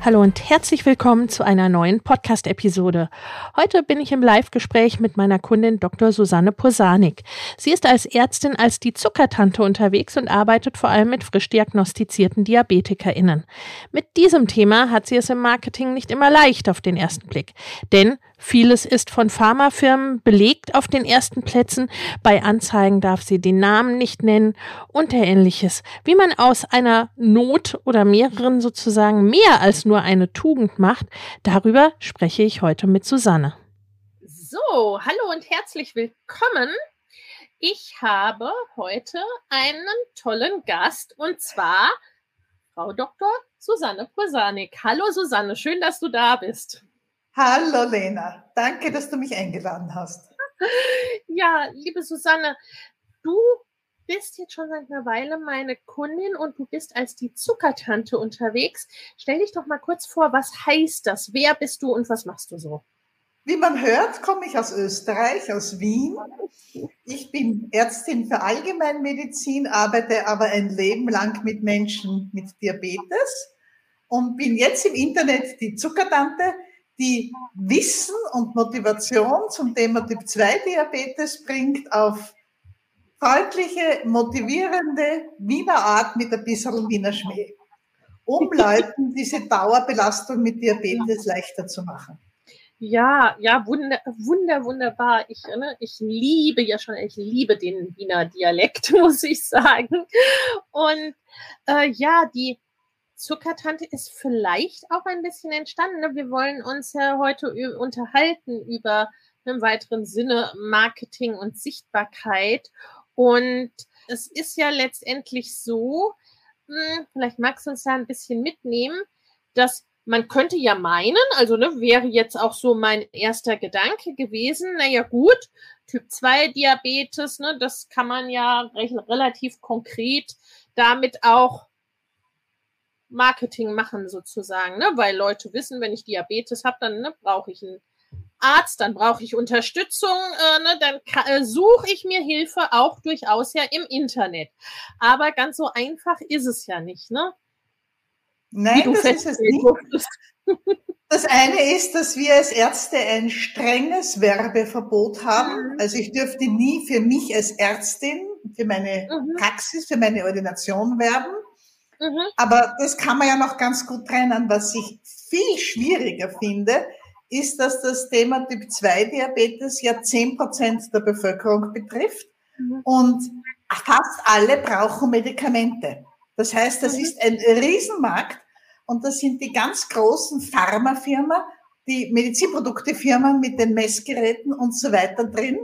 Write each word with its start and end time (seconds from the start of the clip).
Hallo 0.00 0.22
und 0.22 0.48
herzlich 0.48 0.86
willkommen 0.86 1.28
zu 1.28 1.44
einer 1.44 1.68
neuen 1.68 2.00
Podcast-Episode. 2.00 3.10
Heute 3.56 3.82
bin 3.82 4.00
ich 4.00 4.12
im 4.12 4.22
Live-Gespräch 4.22 5.00
mit 5.00 5.16
meiner 5.16 5.40
Kundin 5.40 5.80
Dr. 5.80 6.12
Susanne 6.12 6.52
Posanik. 6.52 7.24
Sie 7.56 7.72
ist 7.72 7.84
als 7.84 8.06
Ärztin 8.06 8.54
als 8.54 8.78
die 8.78 8.94
Zuckertante 8.94 9.60
unterwegs 9.60 10.16
und 10.16 10.28
arbeitet 10.28 10.78
vor 10.78 10.88
allem 10.88 11.10
mit 11.10 11.24
frisch 11.24 11.48
diagnostizierten 11.48 12.44
DiabetikerInnen. 12.44 13.44
Mit 13.90 14.16
diesem 14.16 14.46
Thema 14.46 14.90
hat 14.90 15.06
sie 15.08 15.16
es 15.16 15.30
im 15.30 15.40
Marketing 15.40 15.94
nicht 15.94 16.12
immer 16.12 16.30
leicht 16.30 16.68
auf 16.68 16.80
den 16.80 16.96
ersten 16.96 17.26
Blick. 17.26 17.54
Denn 17.90 18.18
Vieles 18.38 18.86
ist 18.86 19.10
von 19.10 19.30
Pharmafirmen 19.30 20.22
belegt 20.22 20.76
auf 20.76 20.86
den 20.86 21.04
ersten 21.04 21.42
Plätzen. 21.42 21.90
Bei 22.22 22.42
Anzeigen 22.42 23.00
darf 23.00 23.20
sie 23.22 23.40
den 23.40 23.58
Namen 23.58 23.98
nicht 23.98 24.22
nennen 24.22 24.56
und 24.86 25.12
ähnliches. 25.12 25.82
Wie 26.04 26.14
man 26.14 26.32
aus 26.34 26.64
einer 26.64 27.10
Not 27.16 27.78
oder 27.84 28.04
mehreren 28.04 28.60
sozusagen 28.60 29.24
mehr 29.24 29.60
als 29.60 29.84
nur 29.84 30.02
eine 30.02 30.32
Tugend 30.32 30.78
macht, 30.78 31.06
darüber 31.42 31.92
spreche 31.98 32.44
ich 32.44 32.62
heute 32.62 32.86
mit 32.86 33.04
Susanne. 33.04 33.54
So, 34.22 35.00
hallo 35.00 35.32
und 35.34 35.50
herzlich 35.50 35.96
willkommen. 35.96 36.68
Ich 37.58 37.96
habe 38.00 38.52
heute 38.76 39.18
einen 39.48 39.84
tollen 40.14 40.62
Gast 40.64 41.12
und 41.18 41.40
zwar 41.40 41.90
Frau 42.74 42.92
Dr. 42.92 43.28
Susanne 43.58 44.08
Prosanik. 44.14 44.78
Hallo 44.84 45.10
Susanne, 45.10 45.56
schön, 45.56 45.80
dass 45.80 45.98
du 45.98 46.08
da 46.08 46.36
bist. 46.36 46.84
Hallo 47.40 47.88
Lena, 47.88 48.50
danke, 48.56 48.90
dass 48.90 49.10
du 49.10 49.16
mich 49.16 49.32
eingeladen 49.32 49.94
hast. 49.94 50.34
Ja, 51.28 51.68
liebe 51.72 52.02
Susanne, 52.02 52.56
du 53.22 53.38
bist 54.08 54.38
jetzt 54.38 54.54
schon 54.54 54.68
seit 54.68 54.90
einer 54.90 55.06
Weile 55.06 55.38
meine 55.38 55.76
Kundin 55.86 56.34
und 56.34 56.58
du 56.58 56.66
bist 56.66 56.96
als 56.96 57.14
die 57.14 57.32
Zuckertante 57.34 58.18
unterwegs. 58.18 58.88
Stell 59.16 59.38
dich 59.38 59.52
doch 59.52 59.66
mal 59.66 59.78
kurz 59.78 60.04
vor, 60.04 60.32
was 60.32 60.50
heißt 60.66 61.06
das? 61.06 61.32
Wer 61.32 61.54
bist 61.54 61.80
du 61.84 61.94
und 61.94 62.08
was 62.08 62.24
machst 62.24 62.50
du 62.50 62.58
so? 62.58 62.82
Wie 63.44 63.56
man 63.56 63.80
hört, 63.80 64.20
komme 64.20 64.44
ich 64.44 64.58
aus 64.58 64.72
Österreich, 64.72 65.52
aus 65.52 65.78
Wien. 65.78 66.16
Ich 67.04 67.30
bin 67.30 67.68
Ärztin 67.70 68.26
für 68.26 68.40
Allgemeinmedizin, 68.40 69.68
arbeite 69.68 70.26
aber 70.26 70.46
ein 70.46 70.70
Leben 70.70 71.08
lang 71.08 71.44
mit 71.44 71.62
Menschen 71.62 72.30
mit 72.32 72.50
Diabetes 72.60 73.54
und 74.08 74.36
bin 74.36 74.56
jetzt 74.56 74.84
im 74.86 74.94
Internet 74.94 75.60
die 75.60 75.76
Zuckertante 75.76 76.54
die 76.98 77.32
Wissen 77.54 78.16
und 78.32 78.54
Motivation 78.54 79.48
zum 79.50 79.74
Thema 79.74 80.06
Typ-2-Diabetes 80.06 81.44
bringt 81.44 81.90
auf 81.92 82.34
freundliche, 83.18 84.00
motivierende 84.04 85.30
Wiener 85.38 85.76
Art 85.76 86.16
mit 86.16 86.32
ein 86.32 86.44
bisschen 86.44 86.88
Wiener 86.88 87.12
Schmäh, 87.12 87.54
um 88.24 88.50
Leuten 88.52 89.14
diese 89.14 89.46
Dauerbelastung 89.48 90.42
mit 90.42 90.62
Diabetes 90.62 91.24
leichter 91.24 91.66
zu 91.66 91.82
machen. 91.84 92.18
Ja, 92.80 93.36
ja, 93.40 93.66
wunder, 93.66 94.00
wunder, 94.04 94.64
wunderbar. 94.64 95.24
Ich, 95.28 95.42
ne, 95.48 95.76
ich 95.80 95.96
liebe 95.98 96.62
ja 96.62 96.78
schon, 96.78 96.94
ich 96.94 97.16
liebe 97.16 97.56
den 97.56 97.96
Wiener 97.96 98.26
Dialekt, 98.26 98.92
muss 98.96 99.24
ich 99.24 99.44
sagen. 99.48 100.06
Und 100.70 101.14
äh, 101.66 101.90
ja, 101.90 102.30
die, 102.32 102.60
Zuckertante 103.18 103.84
ist 103.84 104.12
vielleicht 104.12 104.84
auch 104.90 105.04
ein 105.04 105.22
bisschen 105.22 105.50
entstanden. 105.50 106.00
Ne? 106.00 106.14
Wir 106.14 106.30
wollen 106.30 106.62
uns 106.62 106.92
ja 106.92 107.18
heute 107.18 107.52
unterhalten 107.76 108.64
über 108.66 109.08
im 109.44 109.60
weiteren 109.60 110.06
Sinne 110.06 110.52
Marketing 110.56 111.34
und 111.34 111.58
Sichtbarkeit. 111.58 112.70
Und 113.14 113.72
es 114.06 114.28
ist 114.28 114.56
ja 114.56 114.70
letztendlich 114.70 115.58
so, 115.58 116.14
hm, 116.68 117.06
vielleicht 117.12 117.38
magst 117.38 117.66
du 117.66 117.70
uns 117.70 117.82
da 117.82 117.94
ein 117.94 118.06
bisschen 118.06 118.40
mitnehmen, 118.42 119.00
dass 119.54 119.84
man 120.04 120.28
könnte 120.28 120.56
ja 120.56 120.74
meinen, 120.74 121.16
also 121.36 121.56
ne, 121.56 121.80
wäre 121.80 122.06
jetzt 122.06 122.36
auch 122.36 122.54
so 122.54 122.74
mein 122.74 123.02
erster 123.12 123.56
Gedanke 123.56 124.14
gewesen, 124.14 124.74
naja 124.76 125.02
gut, 125.02 125.38
Typ 125.86 126.10
2 126.10 126.48
Diabetes, 126.48 127.38
ne, 127.40 127.58
das 127.58 127.88
kann 127.88 128.06
man 128.06 128.30
ja 128.30 128.70
recht, 128.74 128.94
relativ 129.08 129.60
konkret 129.60 130.36
damit 130.74 131.24
auch 131.24 131.67
Marketing 133.08 133.72
machen 133.72 134.08
sozusagen, 134.08 134.78
ne? 134.78 134.90
weil 134.96 135.16
Leute 135.16 135.52
wissen, 135.52 135.80
wenn 135.80 135.92
ich 135.92 136.04
Diabetes 136.04 136.64
habe, 136.64 136.76
dann 136.80 137.00
ne, 137.00 137.14
brauche 137.22 137.50
ich 137.50 137.62
einen 137.62 137.80
Arzt, 138.38 138.80
dann 138.80 138.94
brauche 138.94 139.22
ich 139.24 139.34
Unterstützung, 139.34 140.10
äh, 140.16 140.62
ne, 140.62 140.78
dann 140.80 141.00
äh, 141.26 141.44
suche 141.44 141.90
ich 141.92 142.04
mir 142.04 142.20
Hilfe 142.20 142.72
auch 142.72 143.00
durchaus 143.00 143.52
ja 143.54 143.64
im 143.70 143.84
Internet. 143.88 144.50
Aber 144.98 145.32
ganz 145.32 145.56
so 145.56 145.70
einfach 145.74 146.20
ist 146.28 146.46
es 146.46 146.66
ja 146.66 146.80
nicht, 146.80 147.10
ne? 147.10 147.32
Nein, 148.50 148.94
das 148.94 149.04
ist 149.04 149.26
es 149.26 149.38
nicht. 149.38 149.64
Das 151.10 151.24
eine 151.24 151.74
ist, 151.74 151.94
dass 151.94 152.18
wir 152.18 152.34
als 152.34 152.52
Ärzte 152.52 152.98
ein 152.98 153.30
strenges 153.30 154.20
Werbeverbot 154.20 155.24
haben. 155.24 155.72
Mhm. 155.72 155.76
Also 155.80 155.96
ich 155.96 156.12
dürfte 156.12 156.44
nie 156.50 156.86
für 156.86 157.00
mich 157.00 157.34
als 157.34 157.52
Ärztin, 157.52 158.20
für 158.54 158.66
meine 158.66 159.08
mhm. 159.10 159.36
Praxis, 159.38 159.86
für 159.86 159.96
meine 159.96 160.24
Ordination 160.24 160.98
werben. 160.98 161.34
Mhm. 162.00 162.22
Aber 162.36 162.74
das 162.78 162.96
kann 162.96 163.18
man 163.18 163.28
ja 163.28 163.36
noch 163.36 163.56
ganz 163.56 163.86
gut 163.86 164.06
trennen. 164.06 164.48
Was 164.48 164.74
ich 164.74 165.00
viel 165.28 165.58
schwieriger 165.58 166.30
finde, 166.38 166.86
ist, 167.28 167.58
dass 167.58 167.82
das 167.82 168.08
Thema 168.08 168.46
Typ 168.46 168.70
2 168.70 169.04
Diabetes 169.06 169.82
ja 169.82 170.02
10 170.02 170.36
Prozent 170.36 170.82
der 170.92 171.00
Bevölkerung 171.00 171.72
betrifft. 171.72 172.26
Mhm. 172.58 172.80
Und 172.84 173.30
fast 173.70 174.20
alle 174.24 174.58
brauchen 174.58 175.10
Medikamente. 175.10 176.04
Das 176.36 176.54
heißt, 176.54 176.82
das 176.82 176.96
mhm. 176.96 177.02
ist 177.02 177.22
ein 177.22 177.34
Riesenmarkt 177.34 178.40
und 178.86 179.04
das 179.04 179.18
sind 179.18 179.42
die 179.42 179.52
ganz 179.52 179.88
großen 179.88 180.40
Pharmafirmen, 180.40 181.38
die 181.86 182.10
Medizinproduktefirmen 182.12 183.40
mit 183.40 183.58
den 183.58 183.74
Messgeräten 183.74 184.52
und 184.52 184.78
so 184.78 184.92
weiter 184.92 185.24
drin. 185.24 185.58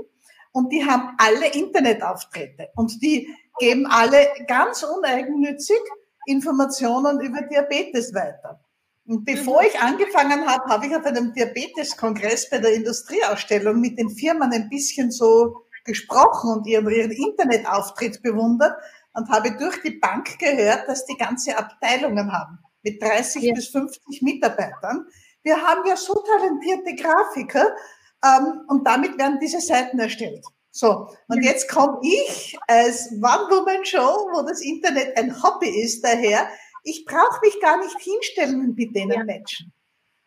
Und 0.53 0.73
die 0.73 0.85
haben 0.85 1.15
alle 1.19 1.49
Internetauftritte 1.53 2.69
und 2.77 3.03
die 3.03 3.29
geben 3.59 3.87
alle 3.87 4.29
ganz 4.47 4.83
uneigennützig 4.83 5.81
Informationen 6.27 7.21
über 7.21 7.43
Diabetes 7.43 8.15
weiter. 8.15 8.61
Und 9.07 9.25
bevor 9.25 9.61
mhm. 9.61 9.69
ich 9.69 9.81
angefangen 9.81 10.47
habe, 10.47 10.65
habe 10.71 10.87
ich 10.87 10.97
auf 10.97 11.05
einem 11.05 11.33
Diabeteskongress 11.33 12.49
bei 12.49 12.59
der 12.59 12.75
Industrieausstellung 12.75 13.81
mit 13.81 13.99
den 13.99 14.11
Firmen 14.11 14.53
ein 14.53 14.69
bisschen 14.71 15.11
so 15.11 15.67
gesprochen 15.85 16.51
und 16.51 16.67
ihren, 16.67 16.89
ihren 16.89 17.11
Internetauftritt 17.11 18.23
bewundert 18.23 18.75
und 19.13 19.29
habe 19.29 19.53
durch 19.57 19.83
die 19.83 19.99
Bank 19.99 20.39
gehört, 20.39 20.89
dass 20.89 21.05
die 21.05 21.17
ganze 21.17 21.57
Abteilungen 21.57 22.33
haben 22.33 22.59
mit 22.83 23.03
30 23.03 23.43
ja. 23.43 23.55
bis 23.55 23.69
50 23.69 24.23
Mitarbeitern. 24.23 25.07
Wir 25.43 25.61
haben 25.61 25.87
ja 25.87 25.97
so 25.97 26.15
talentierte 26.15 26.95
Grafiker 26.95 27.75
ähm, 28.25 28.63
und 28.69 28.87
damit 28.87 29.19
werden 29.19 29.39
diese 29.41 29.61
Seiten 29.61 29.99
erstellt. 29.99 30.45
So, 30.77 31.09
und 31.29 31.45
jetzt 31.45 31.71
komme 31.71 32.01
ich 32.03 32.59
als 32.67 33.09
One-Woman-Show, 33.13 34.29
wo 34.33 34.43
das 34.43 34.61
Internet 34.61 35.17
ein 35.17 35.41
Hobby 35.41 35.69
ist, 35.69 36.03
daher, 36.03 36.49
ich 36.83 37.05
brauche 37.05 37.39
mich 37.45 37.61
gar 37.61 37.79
nicht 37.79 37.97
hinstellen 38.01 38.75
mit 38.75 38.95
denen 38.97 39.13
ja. 39.13 39.25
Menschen. 39.25 39.73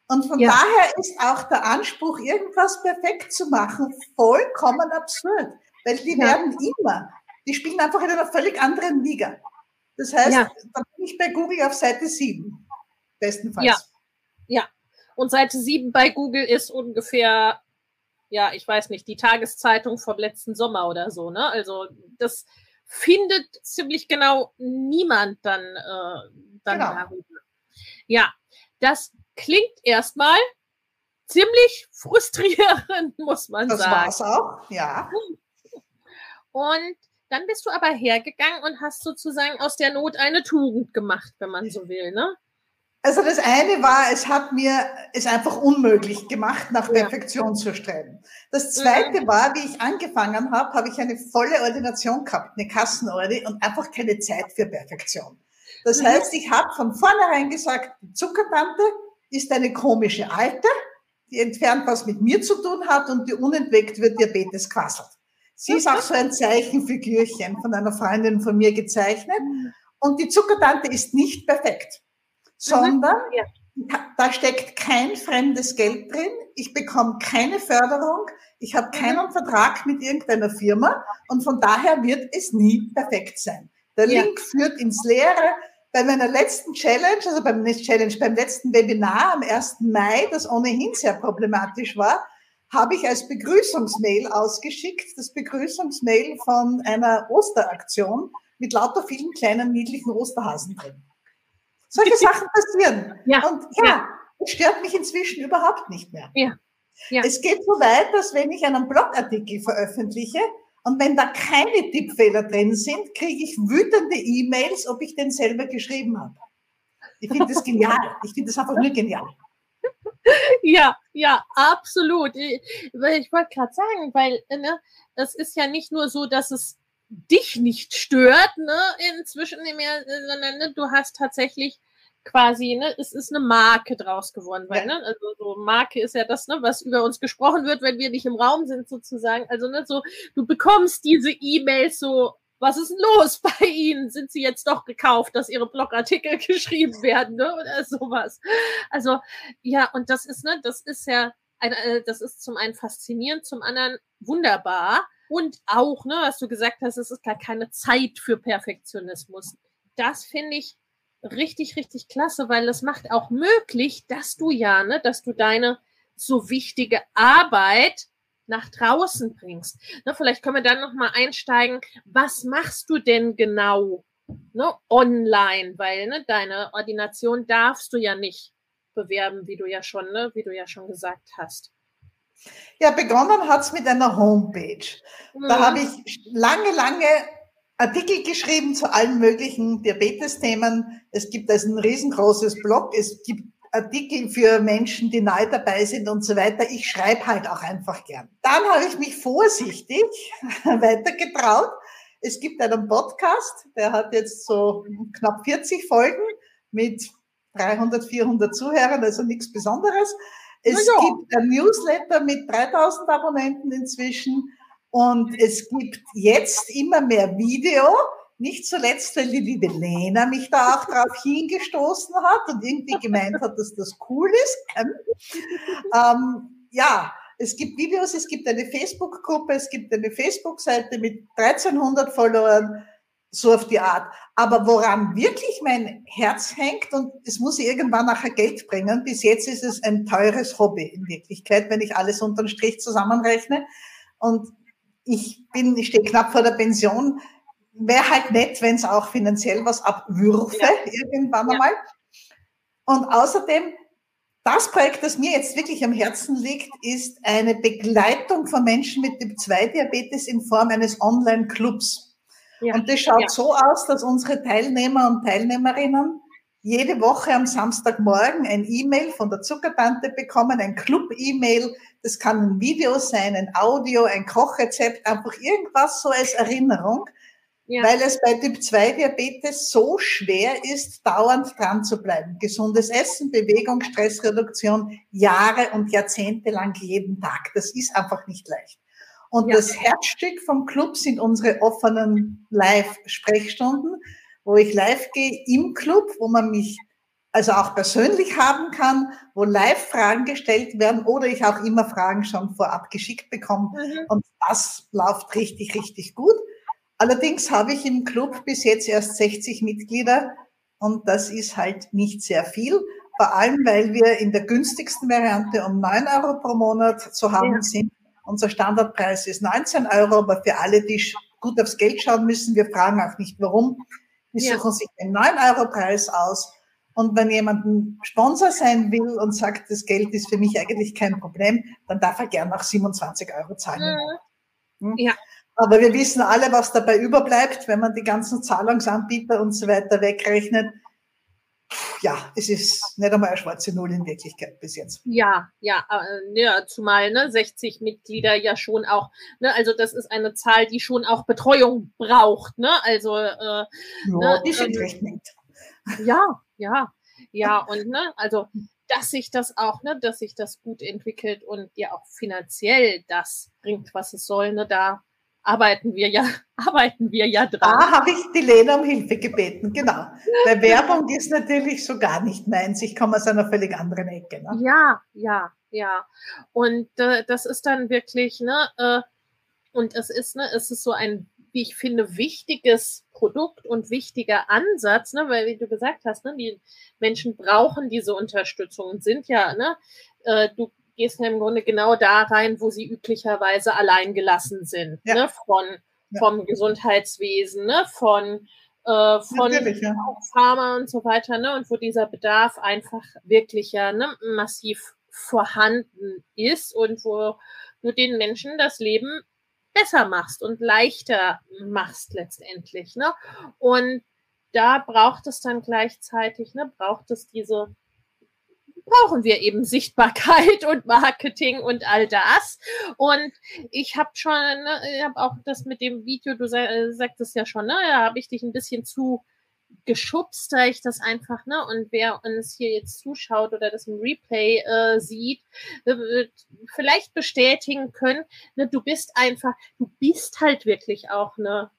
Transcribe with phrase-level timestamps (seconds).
[0.08, 0.52] Und von ja.
[0.52, 5.52] daher ist auch der Anspruch, irgendwas perfekt zu machen, vollkommen absurd.
[5.84, 6.28] Weil die ja.
[6.28, 7.10] werden immer,
[7.46, 9.36] die spielen einfach in einer völlig anderen Liga.
[9.98, 10.50] Das heißt, ja.
[10.74, 12.66] dann bin ich bei Google auf Seite 7.
[13.20, 13.68] Bestenfalls.
[13.68, 13.78] Ja.
[14.48, 14.70] Ja.
[15.16, 17.60] Und Seite 7 bei Google ist ungefähr,
[18.30, 21.48] ja, ich weiß nicht, die Tageszeitung vom letzten Sommer oder so, ne?
[21.50, 21.88] Also
[22.18, 22.46] das
[22.86, 26.94] findet ziemlich genau niemand dann, äh, dann genau.
[26.94, 27.40] darüber.
[28.08, 28.34] Ja,
[28.80, 30.38] das klingt erstmal
[31.26, 33.92] ziemlich frustrierend, muss man das sagen.
[33.92, 35.10] Das war's auch, ja.
[36.52, 36.98] Und
[37.30, 41.50] dann bist du aber hergegangen und hast sozusagen aus der Not eine Tugend gemacht, wenn
[41.50, 42.36] man so will, ne?
[43.08, 47.54] Also das eine war, es hat mir es einfach unmöglich gemacht, nach Perfektion ja.
[47.54, 48.20] zu streben.
[48.52, 49.28] Das zweite mhm.
[49.28, 53.92] war, wie ich angefangen habe, habe ich eine volle Ordination gehabt, eine Kassenordi und einfach
[53.92, 55.40] keine Zeit für Perfektion.
[55.86, 56.08] Das mhm.
[56.08, 58.84] heißt, ich habe von vornherein gesagt, die Zuckertante
[59.30, 60.68] ist eine komische Alte,
[61.32, 65.08] die entfernt was mit mir zu tun hat und die unentwegt wird Diabetes quasselt.
[65.56, 69.40] Sie ist auch so ein Zeichenfigürchen von einer Freundin von mir gezeichnet.
[69.40, 69.72] Mhm.
[70.00, 72.02] Und die Zuckertante ist nicht perfekt,
[72.58, 73.04] sondern
[74.18, 76.32] da steckt kein fremdes Geld drin.
[76.56, 78.26] Ich bekomme keine Förderung.
[78.60, 81.04] Ich habe keinen Vertrag mit irgendeiner Firma.
[81.30, 83.70] Und von daher wird es nie perfekt sein.
[83.96, 85.56] Der Link führt ins Leere.
[85.94, 89.78] Bei meiner letzten Challenge, also beim Challenge, beim letzten Webinar am 1.
[89.80, 92.28] Mai, das ohnehin sehr problematisch war,
[92.72, 100.12] habe ich als Begrüßungsmail ausgeschickt, das Begrüßungsmail von einer Osteraktion mit lauter vielen kleinen niedlichen
[100.12, 101.04] Osterhasen drin.
[101.90, 103.20] Solche Sachen passieren.
[103.26, 104.08] Ja, Und ja, ja,
[104.40, 106.32] es stört mich inzwischen überhaupt nicht mehr.
[106.36, 106.58] Ja,
[107.10, 107.22] ja.
[107.24, 110.40] Es geht so weit, dass wenn ich einen Blogartikel veröffentliche
[110.84, 115.68] und wenn da keine Tippfehler drin sind, kriege ich wütende E-Mails, ob ich den selber
[115.68, 116.36] geschrieben habe.
[117.20, 117.98] Ich finde das genial.
[118.24, 119.28] Ich finde das einfach nur genial.
[120.62, 122.36] ja, ja, absolut.
[122.36, 122.62] Ich,
[122.94, 124.80] ich wollte gerade sagen, weil ne,
[125.16, 126.78] es ist ja nicht nur so, dass es
[127.10, 128.80] dich nicht stört, ne,
[129.18, 131.80] inzwischen mehr, sondern ne, du hast tatsächlich
[132.24, 136.26] quasi, ne, es ist eine Marke draus geworden, weil, ne, also so Marke ist ja
[136.26, 139.46] das, ne, was über uns gesprochen wird, wenn wir nicht im Raum sind, sozusagen.
[139.50, 140.02] Also, ne, so,
[140.36, 144.10] du bekommst diese E-Mails so was ist denn los bei Ihnen?
[144.10, 147.54] Sind Sie jetzt doch gekauft, dass Ihre Blogartikel geschrieben werden, ne?
[147.54, 148.40] Oder sowas.
[148.90, 149.20] Also,
[149.62, 153.46] ja, und das ist, ne, das ist ja, ein, äh, das ist zum einen faszinierend,
[153.46, 155.08] zum anderen wunderbar.
[155.30, 159.58] Und auch, ne, was du gesagt hast, es ist gar keine Zeit für Perfektionismus.
[159.96, 160.78] Das finde ich
[161.24, 165.80] richtig, richtig klasse, weil das macht auch möglich, dass du ja, ne, dass du deine
[166.16, 168.08] so wichtige Arbeit
[168.48, 169.80] nach draußen bringst.
[170.06, 171.82] Ne, vielleicht können wir dann nochmal einsteigen.
[172.06, 174.06] Was machst du denn genau
[174.54, 175.74] ne, online?
[175.78, 178.54] Weil ne, deine Ordination darfst du ja nicht
[178.96, 181.72] bewerben, wie du ja schon, ne, wie du ja schon gesagt hast.
[182.80, 184.86] Ja, begonnen hat es mit einer Homepage.
[185.34, 185.48] Mhm.
[185.48, 187.06] Da habe ich lange, lange
[187.78, 191.02] Artikel geschrieben zu allen möglichen Diabetes-Themen.
[191.12, 192.94] Es gibt also ein riesengroßes Blog.
[192.98, 196.70] Es gibt Artikel für Menschen, die neu dabei sind und so weiter.
[196.70, 198.30] Ich schreibe halt auch einfach gern.
[198.42, 200.04] Dann habe ich mich vorsichtig
[200.64, 201.72] weitergetraut.
[202.22, 204.86] Es gibt einen Podcast, der hat jetzt so
[205.20, 206.22] knapp 40 Folgen
[206.72, 207.08] mit
[207.56, 210.16] 300, 400 Zuhörern, also nichts Besonderes.
[210.64, 210.94] Es ja.
[211.00, 214.52] gibt ein Newsletter mit 3000 Abonnenten inzwischen
[214.92, 217.84] und es gibt jetzt immer mehr Video
[218.40, 223.42] nicht zuletzt, weil die liebe Lena mich da auch drauf hingestoßen hat und irgendwie gemeint
[223.42, 224.58] hat, dass das cool ist.
[225.94, 232.14] ähm, ja, es gibt Videos, es gibt eine Facebook-Gruppe, es gibt eine Facebook-Seite mit 1300
[232.14, 232.84] Followern,
[233.32, 234.12] so auf die Art.
[234.36, 239.48] Aber woran wirklich mein Herz hängt, und es muss irgendwann nachher Geld bringen, bis jetzt
[239.48, 243.66] ist es ein teures Hobby in Wirklichkeit, wenn ich alles unter den Strich zusammenrechne.
[244.20, 244.48] Und
[245.06, 247.20] ich bin, ich stehe knapp vor der Pension
[247.80, 250.70] wäre halt nett, wenn es auch finanziell was abwürfe, ja.
[250.86, 251.72] irgendwann einmal.
[252.86, 253.74] Und außerdem,
[254.44, 259.20] das Projekt, das mir jetzt wirklich am Herzen liegt, ist eine Begleitung von Menschen mit
[259.20, 262.07] Typ 2 Diabetes in Form eines Online-Clubs.
[262.62, 262.76] Ja.
[262.76, 263.30] Und das schaut ja.
[263.30, 266.22] so aus, dass unsere Teilnehmer und Teilnehmerinnen
[266.62, 271.74] jede Woche am Samstagmorgen ein E-Mail von der Zuckertante bekommen, ein Club-E-Mail.
[272.04, 277.06] Das kann ein Video sein, ein Audio, ein Kochrezept, einfach irgendwas so als Erinnerung
[277.68, 277.84] ja.
[277.84, 282.38] weil es bei Typ 2 Diabetes so schwer ist, dauernd dran zu bleiben.
[282.40, 287.52] Gesundes Essen, Bewegung, Stressreduktion, Jahre und Jahrzehnte lang jeden Tag.
[287.54, 288.80] Das ist einfach nicht leicht.
[289.30, 289.56] Und ja.
[289.56, 294.02] das Herzstück vom Club sind unsere offenen Live-Sprechstunden,
[294.44, 296.78] wo ich live gehe im Club, wo man mich
[297.34, 302.56] also auch persönlich haben kann, wo Live-Fragen gestellt werden oder ich auch immer Fragen schon
[302.56, 303.70] vorab geschickt bekomme.
[303.74, 304.06] Mhm.
[304.10, 306.34] Und das läuft richtig, richtig gut.
[306.98, 310.34] Allerdings habe ich im Club bis jetzt erst 60 Mitglieder
[310.80, 312.82] und das ist halt nicht sehr viel.
[313.18, 317.54] Vor allem, weil wir in der günstigsten Variante um 9 Euro pro Monat zu haben
[317.54, 317.62] ja.
[317.62, 317.92] sind.
[318.28, 321.02] Unser Standardpreis ist 19 Euro, aber für alle, die
[321.40, 323.78] gut aufs Geld schauen müssen, wir fragen auch nicht warum,
[324.34, 324.56] die ja.
[324.56, 326.54] suchen sich den 9 Euro Preis aus.
[326.94, 330.94] Und wenn jemand ein Sponsor sein will und sagt, das Geld ist für mich eigentlich
[330.94, 333.96] kein Problem, dann darf er gern auch 27 Euro zahlen.
[334.80, 334.90] Mhm.
[334.90, 334.96] Hm?
[334.98, 335.14] Ja.
[335.56, 340.02] Aber wir wissen alle, was dabei überbleibt, wenn man die ganzen Zahlungsanbieter und so weiter
[340.02, 340.74] wegrechnet.
[342.02, 345.02] Ja, es ist nicht einmal eine schwarze Null in Wirklichkeit bis jetzt.
[345.06, 349.10] Ja, ja, äh, ja zumal ne, 60 Mitglieder ja schon auch,
[349.40, 352.70] ne, also das ist eine Zahl, die schon auch Betreuung braucht, ne?
[352.84, 353.66] Also äh, ja,
[354.06, 355.22] ne, die sind ähm.
[356.06, 356.94] Ja, ja,
[357.32, 358.48] ja, und ne, also
[358.88, 363.52] dass sich das auch, ne, dass sich das gut entwickelt und ja auch finanziell das
[363.62, 365.04] bringt, was es soll, ne, da
[365.48, 366.26] arbeiten wir ja,
[366.58, 367.80] arbeiten wir ja dran.
[367.80, 370.08] Da habe ich die Lena um Hilfe gebeten, genau.
[370.46, 372.82] Weil Werbung ist natürlich so gar nicht meins.
[372.82, 374.44] Ich komme aus einer völlig anderen Ecke.
[374.44, 374.60] Ne?
[374.62, 376.06] Ja, ja, ja.
[376.52, 379.02] Und äh, das ist dann wirklich, ne, äh,
[379.72, 384.50] und es ist, ne, es ist so ein, wie ich finde, wichtiges Produkt und wichtiger
[384.50, 386.60] Ansatz, ne, weil wie du gesagt hast, ne, die
[387.00, 389.78] Menschen brauchen diese Unterstützung und sind ja, ne,
[390.26, 395.00] äh, du gehst ja im Grunde genau da rein, wo sie üblicherweise allein gelassen sind,
[395.06, 395.14] ja.
[395.14, 395.66] ne, von,
[396.10, 396.20] ja.
[396.20, 398.48] vom Gesundheitswesen, ne, von,
[398.86, 399.96] äh, von ja.
[400.34, 406.24] Pharma und so weiter, ne, und wo dieser Bedarf einfach wirklich ja ne, massiv vorhanden
[406.36, 407.38] ist und wo
[407.82, 409.22] du den Menschen das Leben
[409.74, 413.14] besser machst und leichter machst letztendlich, ne,
[413.60, 414.04] und
[414.54, 417.76] da braucht es dann gleichzeitig, ne, braucht es diese
[418.88, 422.58] brauchen wir eben Sichtbarkeit und Marketing und all das.
[422.98, 423.34] Und
[423.72, 427.46] ich habe schon, ne, ich habe auch das mit dem Video, du äh, sagtest ja
[427.46, 429.24] schon, ne, da habe ich dich ein bisschen zu
[429.86, 434.00] geschubst, da ich das einfach, ne, und wer uns hier jetzt zuschaut oder das im
[434.00, 435.42] Replay äh, sieht,
[435.86, 436.32] wird
[436.74, 438.24] vielleicht bestätigen können,
[438.56, 441.72] ne, du bist einfach, du bist halt wirklich auch eine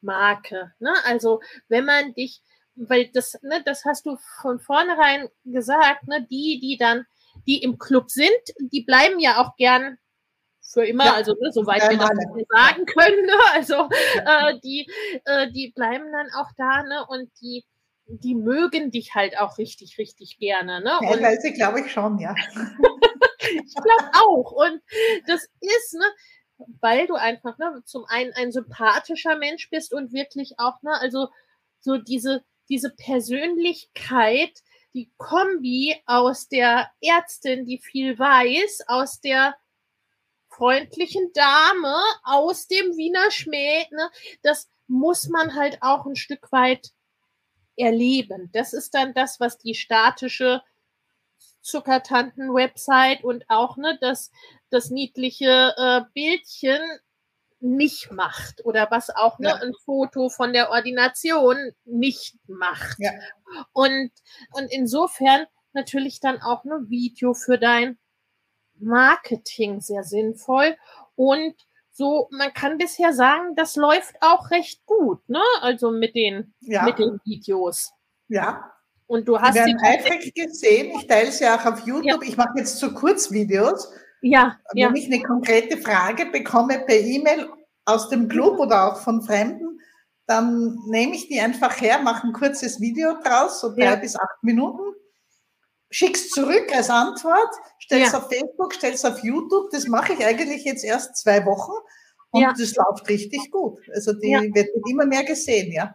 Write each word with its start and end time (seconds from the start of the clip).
Marke, 0.00 0.72
ne, 0.78 0.92
also 1.04 1.40
wenn 1.68 1.84
man 1.84 2.14
dich 2.14 2.40
weil 2.76 3.10
das, 3.12 3.38
ne, 3.42 3.62
das 3.64 3.84
hast 3.84 4.06
du 4.06 4.16
von 4.40 4.60
vornherein 4.60 5.28
gesagt, 5.44 6.06
ne, 6.06 6.26
die, 6.30 6.60
die 6.60 6.76
dann, 6.78 7.06
die 7.46 7.62
im 7.62 7.78
Club 7.78 8.10
sind, 8.10 8.30
die 8.58 8.82
bleiben 8.82 9.18
ja 9.18 9.42
auch 9.42 9.56
gern 9.56 9.98
für 10.60 10.84
immer, 10.84 11.04
ja, 11.04 11.14
also 11.14 11.32
ne, 11.40 11.52
soweit 11.52 11.88
wir 11.88 11.96
das 11.96 12.08
sagen 12.48 12.86
können, 12.86 13.26
ne, 13.26 13.34
also 13.52 13.88
ja. 14.16 14.50
äh, 14.50 14.60
die, 14.60 14.90
äh, 15.24 15.50
die 15.52 15.72
bleiben 15.74 16.10
dann 16.12 16.28
auch 16.36 16.50
da, 16.56 16.82
ne, 16.82 17.06
und 17.08 17.30
die, 17.40 17.64
die 18.08 18.34
mögen 18.34 18.90
dich 18.90 19.14
halt 19.14 19.38
auch 19.38 19.58
richtig, 19.58 19.98
richtig 19.98 20.38
gerne, 20.38 20.80
ne? 20.80 20.98
Teilweise 21.00 21.52
glaube 21.52 21.80
ich 21.80 21.92
schon, 21.92 22.18
ja. 22.18 22.34
ich 23.40 23.74
glaube 23.74 24.10
auch. 24.14 24.52
Und 24.52 24.80
das 25.26 25.48
ist, 25.60 25.94
ne, 25.94 26.66
weil 26.80 27.06
du 27.06 27.14
einfach, 27.14 27.58
ne, 27.58 27.82
zum 27.84 28.04
einen 28.06 28.32
ein 28.34 28.52
sympathischer 28.52 29.36
Mensch 29.36 29.70
bist 29.70 29.92
und 29.92 30.12
wirklich 30.12 30.54
auch, 30.58 30.82
ne, 30.82 30.92
also 31.00 31.28
so 31.80 31.98
diese, 31.98 32.44
diese 32.68 32.90
Persönlichkeit, 32.90 34.62
die 34.94 35.10
Kombi 35.18 35.94
aus 36.06 36.48
der 36.48 36.90
Ärztin, 37.00 37.66
die 37.66 37.78
viel 37.78 38.18
weiß, 38.18 38.84
aus 38.88 39.20
der 39.20 39.56
freundlichen 40.48 41.32
Dame, 41.34 41.94
aus 42.24 42.66
dem 42.66 42.96
Wiener 42.96 43.30
Schmäh, 43.30 43.84
ne, 43.90 44.10
das 44.42 44.70
muss 44.88 45.28
man 45.28 45.54
halt 45.54 45.78
auch 45.82 46.06
ein 46.06 46.16
Stück 46.16 46.50
weit 46.50 46.92
erleben. 47.76 48.50
Das 48.52 48.72
ist 48.72 48.94
dann 48.94 49.12
das, 49.12 49.38
was 49.38 49.58
die 49.58 49.74
statische 49.74 50.62
Zuckertanten-Website 51.60 53.22
und 53.22 53.44
auch 53.48 53.76
ne, 53.76 53.98
das, 54.00 54.30
das 54.70 54.90
niedliche 54.90 55.74
äh, 55.76 56.00
Bildchen 56.14 56.80
nicht 57.66 58.12
macht 58.12 58.64
oder 58.64 58.88
was 58.90 59.10
auch 59.10 59.38
ne, 59.38 59.48
ja. 59.48 59.54
ein 59.56 59.72
Foto 59.84 60.28
von 60.28 60.52
der 60.52 60.70
Ordination 60.70 61.56
nicht 61.84 62.36
macht. 62.46 62.96
Ja. 62.98 63.12
Und, 63.72 64.10
und 64.52 64.66
insofern 64.70 65.46
natürlich 65.72 66.20
dann 66.20 66.40
auch 66.40 66.64
ein 66.64 66.88
Video 66.88 67.34
für 67.34 67.58
dein 67.58 67.98
Marketing 68.78 69.80
sehr 69.80 70.02
sinnvoll. 70.02 70.76
Und 71.14 71.54
so, 71.92 72.28
man 72.30 72.52
kann 72.52 72.76
bisher 72.76 73.12
sagen, 73.12 73.54
das 73.56 73.76
läuft 73.76 74.16
auch 74.20 74.50
recht 74.50 74.84
gut, 74.84 75.26
ne? 75.28 75.40
Also 75.62 75.90
mit 75.90 76.14
den, 76.14 76.54
ja. 76.60 76.82
mit 76.84 76.98
den 76.98 77.20
Videos. 77.24 77.92
Ja. 78.28 78.72
Und 79.06 79.28
du 79.28 79.38
hast 79.38 79.54
Wir 79.54 79.62
haben 79.62 79.78
eifrig 79.82 80.34
gesehen, 80.34 80.92
ich 80.98 81.06
teile 81.06 81.30
sie 81.30 81.46
auch 81.46 81.64
auf 81.64 81.86
YouTube. 81.86 82.22
Ich 82.24 82.36
mache 82.36 82.58
jetzt 82.58 82.78
so 82.78 82.92
Kurzvideos 82.92 83.92
ja, 84.30 84.58
Wenn 84.72 84.80
ja. 84.80 84.94
ich 84.94 85.06
eine 85.06 85.22
konkrete 85.22 85.76
Frage 85.78 86.26
bekomme 86.26 86.80
per 86.86 86.98
E-Mail 86.98 87.48
aus 87.84 88.08
dem 88.08 88.28
Club 88.28 88.58
oder 88.58 88.92
auch 88.92 89.00
von 89.00 89.22
Fremden, 89.22 89.80
dann 90.26 90.78
nehme 90.86 91.14
ich 91.14 91.28
die 91.28 91.40
einfach 91.40 91.80
her, 91.80 92.00
mache 92.02 92.26
ein 92.26 92.32
kurzes 92.32 92.80
Video 92.80 93.14
draus, 93.22 93.60
so 93.60 93.72
drei 93.74 93.84
ja. 93.84 93.96
bis 93.96 94.16
acht 94.16 94.42
Minuten, 94.42 94.82
schick's 95.90 96.30
zurück 96.30 96.68
als 96.74 96.90
Antwort, 96.90 97.54
stell's 97.78 98.12
ja. 98.12 98.18
auf 98.18 98.28
Facebook, 98.28 98.74
stell's 98.74 99.04
auf 99.04 99.22
YouTube. 99.22 99.70
Das 99.70 99.86
mache 99.86 100.14
ich 100.14 100.24
eigentlich 100.24 100.64
jetzt 100.64 100.84
erst 100.84 101.16
zwei 101.16 101.46
Wochen 101.46 101.72
und 102.30 102.42
ja. 102.42 102.52
das 102.58 102.74
läuft 102.74 103.08
richtig 103.08 103.50
gut. 103.52 103.78
Also 103.94 104.12
die 104.12 104.30
ja. 104.30 104.42
wird 104.42 104.68
immer 104.90 105.06
mehr 105.06 105.24
gesehen, 105.24 105.72
ja. 105.72 105.94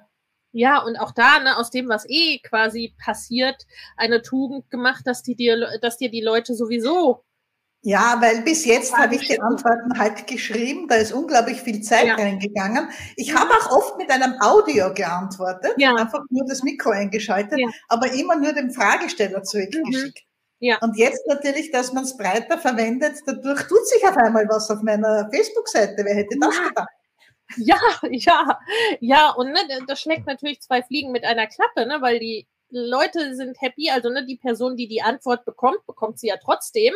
Ja, 0.53 0.83
und 0.83 0.97
auch 0.97 1.11
da, 1.11 1.39
ne, 1.39 1.57
aus 1.57 1.71
dem, 1.71 1.87
was 1.87 2.05
eh 2.09 2.39
quasi 2.39 2.93
passiert, 3.03 3.65
eine 3.95 4.21
Tugend 4.21 4.69
gemacht, 4.69 5.03
dass 5.05 5.23
die 5.23 5.35
dir, 5.35 5.79
dass 5.81 5.97
dir 5.97 6.11
die 6.11 6.21
Leute 6.21 6.55
sowieso 6.55 7.23
ja, 7.83 8.17
weil 8.19 8.41
bis 8.43 8.65
jetzt 8.65 8.95
habe 8.95 9.15
ich 9.15 9.27
die 9.27 9.41
Antworten 9.41 9.97
halt 9.97 10.27
geschrieben, 10.27 10.87
da 10.87 10.95
ist 10.95 11.13
unglaublich 11.13 11.61
viel 11.61 11.81
Zeit 11.81 12.05
ja. 12.05 12.15
reingegangen. 12.15 12.89
Ich 13.15 13.35
habe 13.35 13.49
auch 13.51 13.71
oft 13.71 13.97
mit 13.97 14.11
einem 14.11 14.35
Audio 14.39 14.93
geantwortet, 14.93 15.73
ja. 15.77 15.95
einfach 15.95 16.21
nur 16.29 16.45
das 16.47 16.61
Mikro 16.61 16.91
eingeschaltet, 16.91 17.59
ja. 17.59 17.67
aber 17.89 18.11
immer 18.11 18.35
nur 18.35 18.53
dem 18.53 18.71
Fragesteller 18.71 19.41
zurückgeschickt. 19.41 20.19
Mhm. 20.19 20.31
Ja. 20.59 20.77
Und 20.81 20.95
jetzt 20.95 21.25
natürlich, 21.27 21.71
dass 21.71 21.91
man 21.91 22.03
es 22.03 22.15
breiter 22.15 22.59
verwendet, 22.59 23.15
dadurch 23.25 23.63
tut 23.63 23.87
sich 23.87 24.07
auf 24.07 24.15
einmal 24.15 24.47
was 24.47 24.69
auf 24.69 24.83
meiner 24.83 25.27
Facebook-Seite. 25.33 26.05
Wer 26.05 26.15
hätte 26.15 26.37
das 26.39 26.55
gedacht? 26.55 26.87
Ja, 27.57 27.77
ja, 28.11 28.59
ja, 28.99 29.29
und 29.31 29.51
ne, 29.51 29.59
das 29.87 30.01
schlägt 30.01 30.27
natürlich 30.27 30.61
zwei 30.61 30.83
Fliegen 30.83 31.11
mit 31.11 31.23
einer 31.23 31.47
Klappe, 31.47 31.87
ne, 31.87 31.97
weil 31.99 32.19
die 32.19 32.47
Leute 32.71 33.35
sind 33.35 33.61
happy, 33.61 33.89
also 33.89 34.09
ne, 34.09 34.25
die 34.25 34.37
Person, 34.37 34.75
die 34.75 34.87
die 34.87 35.01
Antwort 35.01 35.45
bekommt, 35.45 35.85
bekommt 35.85 36.19
sie 36.19 36.27
ja 36.27 36.37
trotzdem, 36.37 36.93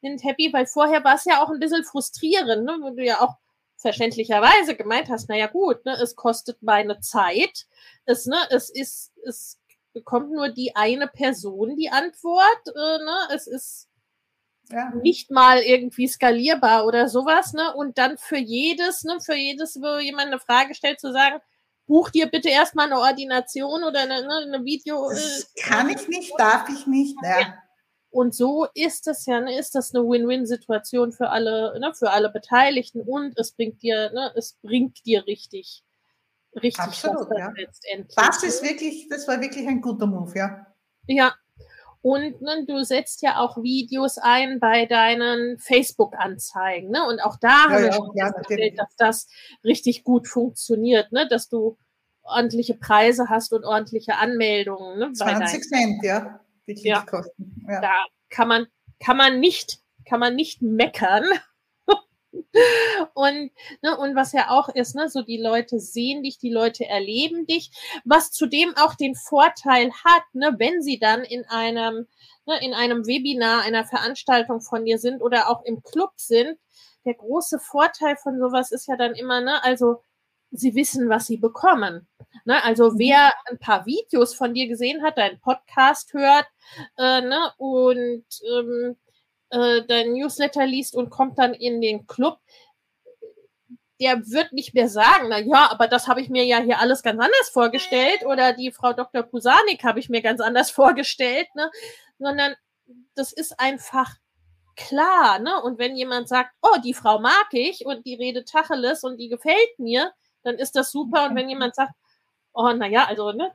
sind 0.00 0.22
happy, 0.22 0.52
weil 0.52 0.66
vorher 0.66 1.02
war 1.04 1.14
es 1.14 1.24
ja 1.24 1.42
auch 1.42 1.50
ein 1.50 1.58
bisschen 1.58 1.84
frustrierend, 1.84 2.64
ne, 2.64 2.78
wo 2.80 2.90
du 2.90 3.04
ja 3.04 3.20
auch 3.20 3.36
verständlicherweise 3.76 4.76
gemeint 4.76 5.08
hast, 5.08 5.28
naja 5.28 5.46
gut, 5.46 5.84
ne, 5.84 5.96
es 6.00 6.16
kostet 6.16 6.62
meine 6.62 7.00
Zeit, 7.00 7.66
es, 8.04 8.26
ne, 8.26 8.38
es 8.50 8.70
ist, 8.70 9.12
es 9.24 9.58
bekommt 9.92 10.30
nur 10.30 10.50
die 10.50 10.76
eine 10.76 11.08
Person 11.08 11.76
die 11.76 11.90
Antwort, 11.90 12.68
äh, 12.68 12.98
ne, 13.04 13.16
es 13.34 13.46
ist 13.46 13.88
ja. 14.70 14.90
nicht 15.02 15.30
mal 15.30 15.60
irgendwie 15.60 16.08
skalierbar 16.08 16.86
oder 16.86 17.08
sowas, 17.08 17.52
ne? 17.52 17.74
Und 17.74 17.98
dann 17.98 18.18
für 18.18 18.36
jedes, 18.36 19.04
ne, 19.04 19.20
für 19.20 19.34
jedes, 19.34 19.80
wo 19.80 19.98
jemand 19.98 20.28
eine 20.28 20.40
Frage 20.40 20.74
stellt, 20.74 21.00
zu 21.00 21.12
sagen, 21.12 21.40
buch 21.86 22.10
dir 22.10 22.26
bitte 22.26 22.48
erstmal 22.48 22.86
eine 22.86 22.98
Ordination 22.98 23.84
oder 23.84 24.00
eine, 24.00 24.22
ne, 24.22 24.54
eine 24.54 24.64
Video. 24.64 25.08
Das 25.08 25.52
äh, 25.54 25.60
kann 25.62 25.88
ich 25.88 26.08
nicht, 26.08 26.32
darf 26.38 26.68
ich 26.68 26.86
nicht. 26.86 27.16
Ja. 27.22 27.40
ja. 27.40 27.54
Und 28.10 28.34
so 28.34 28.66
ist 28.74 29.06
das 29.06 29.26
ja, 29.26 29.40
ne, 29.40 29.58
ist 29.58 29.74
das 29.74 29.94
eine 29.94 30.04
Win-Win-Situation 30.04 31.12
für 31.12 31.28
alle, 31.28 31.78
ne, 31.78 31.92
für 31.94 32.10
alle 32.10 32.30
Beteiligten 32.30 33.02
und 33.02 33.38
es 33.38 33.52
bringt 33.52 33.82
dir, 33.82 34.10
ne, 34.12 34.32
es 34.34 34.54
bringt 34.62 35.04
dir 35.04 35.26
richtig, 35.26 35.84
richtig 36.54 36.82
Absolut, 36.82 37.28
ja. 37.36 37.52
letztendlich. 37.56 38.16
Das 38.16 38.42
ist 38.42 38.62
wirklich, 38.62 39.08
das 39.08 39.28
war 39.28 39.40
wirklich 39.40 39.66
ein 39.68 39.80
guter 39.80 40.06
Move, 40.06 40.32
ja. 40.34 40.66
Ja. 41.06 41.34
Und 42.06 42.40
ne, 42.40 42.64
du 42.68 42.84
setzt 42.84 43.22
ja 43.22 43.38
auch 43.38 43.56
Videos 43.56 44.18
ein 44.18 44.60
bei 44.60 44.86
deinen 44.86 45.58
Facebook-Anzeigen, 45.58 46.90
ne? 46.90 47.04
Und 47.08 47.20
auch 47.20 47.36
da 47.40 47.48
ja, 47.48 47.68
haben 47.70 47.82
wir 47.82 47.92
schon 47.92 48.10
ja, 48.14 48.32
festgestellt, 48.32 48.78
dass 48.78 48.94
das 48.96 49.28
richtig 49.64 50.04
gut 50.04 50.28
funktioniert, 50.28 51.10
ne? 51.10 51.26
Dass 51.28 51.48
du 51.48 51.78
ordentliche 52.22 52.74
Preise 52.74 53.28
hast 53.28 53.52
und 53.52 53.64
ordentliche 53.64 54.16
Anmeldungen. 54.16 54.98
Ne, 54.98 55.12
20 55.12 55.62
Cent, 55.62 56.04
ja 56.04 56.40
die 56.66 56.74
Klickkosten. 56.74 57.64
Ja. 57.68 57.80
Da 57.80 57.92
kann 58.30 58.48
man, 58.48 58.66
kann 59.04 59.16
man 59.16 59.40
nicht, 59.40 59.80
kann 60.08 60.20
man 60.20 60.34
nicht 60.34 60.62
meckern. 60.62 61.24
Und, 63.14 63.50
ne, 63.82 63.98
und 63.98 64.14
was 64.14 64.32
ja 64.32 64.50
auch 64.50 64.68
ist, 64.68 64.94
ne, 64.94 65.08
so 65.08 65.22
die 65.22 65.40
Leute 65.40 65.78
sehen 65.78 66.22
dich, 66.22 66.38
die 66.38 66.52
Leute 66.52 66.86
erleben 66.86 67.46
dich, 67.46 67.70
was 68.04 68.30
zudem 68.30 68.74
auch 68.76 68.94
den 68.94 69.14
Vorteil 69.14 69.90
hat, 70.04 70.22
ne, 70.32 70.54
wenn 70.58 70.82
sie 70.82 70.98
dann 70.98 71.24
in 71.24 71.44
einem, 71.46 72.06
ne, 72.46 72.58
in 72.62 72.74
einem 72.74 73.06
Webinar, 73.06 73.62
einer 73.62 73.84
Veranstaltung 73.84 74.60
von 74.60 74.84
dir 74.84 74.98
sind 74.98 75.20
oder 75.22 75.48
auch 75.50 75.64
im 75.64 75.82
Club 75.82 76.12
sind. 76.16 76.58
Der 77.04 77.14
große 77.14 77.60
Vorteil 77.60 78.16
von 78.16 78.38
sowas 78.38 78.72
ist 78.72 78.88
ja 78.88 78.96
dann 78.96 79.14
immer, 79.14 79.40
ne, 79.40 79.62
also 79.62 80.02
sie 80.50 80.74
wissen, 80.74 81.08
was 81.08 81.26
sie 81.26 81.36
bekommen. 81.36 82.06
Ne? 82.44 82.62
Also 82.64 82.90
mhm. 82.90 82.98
wer 82.98 83.32
ein 83.50 83.58
paar 83.58 83.86
Videos 83.86 84.34
von 84.34 84.54
dir 84.54 84.68
gesehen 84.68 85.02
hat, 85.02 85.18
deinen 85.18 85.40
Podcast 85.40 86.12
hört 86.12 86.46
äh, 86.98 87.20
ne? 87.20 87.52
und 87.58 88.24
ähm, 88.50 88.96
äh, 89.50 89.82
dein 89.86 90.12
Newsletter 90.12 90.66
liest 90.66 90.94
und 90.94 91.10
kommt 91.10 91.38
dann 91.38 91.54
in 91.54 91.80
den 91.80 92.06
Club, 92.06 92.38
der 94.00 94.26
wird 94.26 94.52
nicht 94.52 94.74
mehr 94.74 94.88
sagen, 94.88 95.28
na 95.30 95.38
ja, 95.38 95.70
aber 95.70 95.88
das 95.88 96.06
habe 96.06 96.20
ich 96.20 96.28
mir 96.28 96.44
ja 96.44 96.58
hier 96.58 96.80
alles 96.80 97.02
ganz 97.02 97.20
anders 97.20 97.48
vorgestellt 97.50 98.24
oder 98.26 98.52
die 98.52 98.70
Frau 98.70 98.92
Dr. 98.92 99.22
Pusanik 99.22 99.84
habe 99.84 100.00
ich 100.00 100.08
mir 100.08 100.20
ganz 100.20 100.40
anders 100.40 100.70
vorgestellt, 100.72 101.48
ne? 101.54 101.70
sondern 102.18 102.54
das 103.14 103.32
ist 103.32 103.58
einfach 103.58 104.14
klar, 104.76 105.38
ne? 105.38 105.62
Und 105.62 105.78
wenn 105.78 105.96
jemand 105.96 106.28
sagt, 106.28 106.50
oh, 106.62 106.78
die 106.84 106.94
Frau 106.94 107.18
mag 107.18 107.46
ich 107.52 107.86
und 107.86 108.04
die 108.04 108.14
redet 108.14 108.48
Tacheles 108.48 109.02
und 109.04 109.16
die 109.16 109.28
gefällt 109.28 109.78
mir, 109.78 110.12
dann 110.42 110.56
ist 110.56 110.76
das 110.76 110.92
super. 110.92 111.26
Und 111.26 111.34
wenn 111.34 111.48
jemand 111.48 111.74
sagt, 111.74 111.92
oh, 112.52 112.70
naja, 112.72 113.06
also 113.06 113.32
ne, 113.32 113.52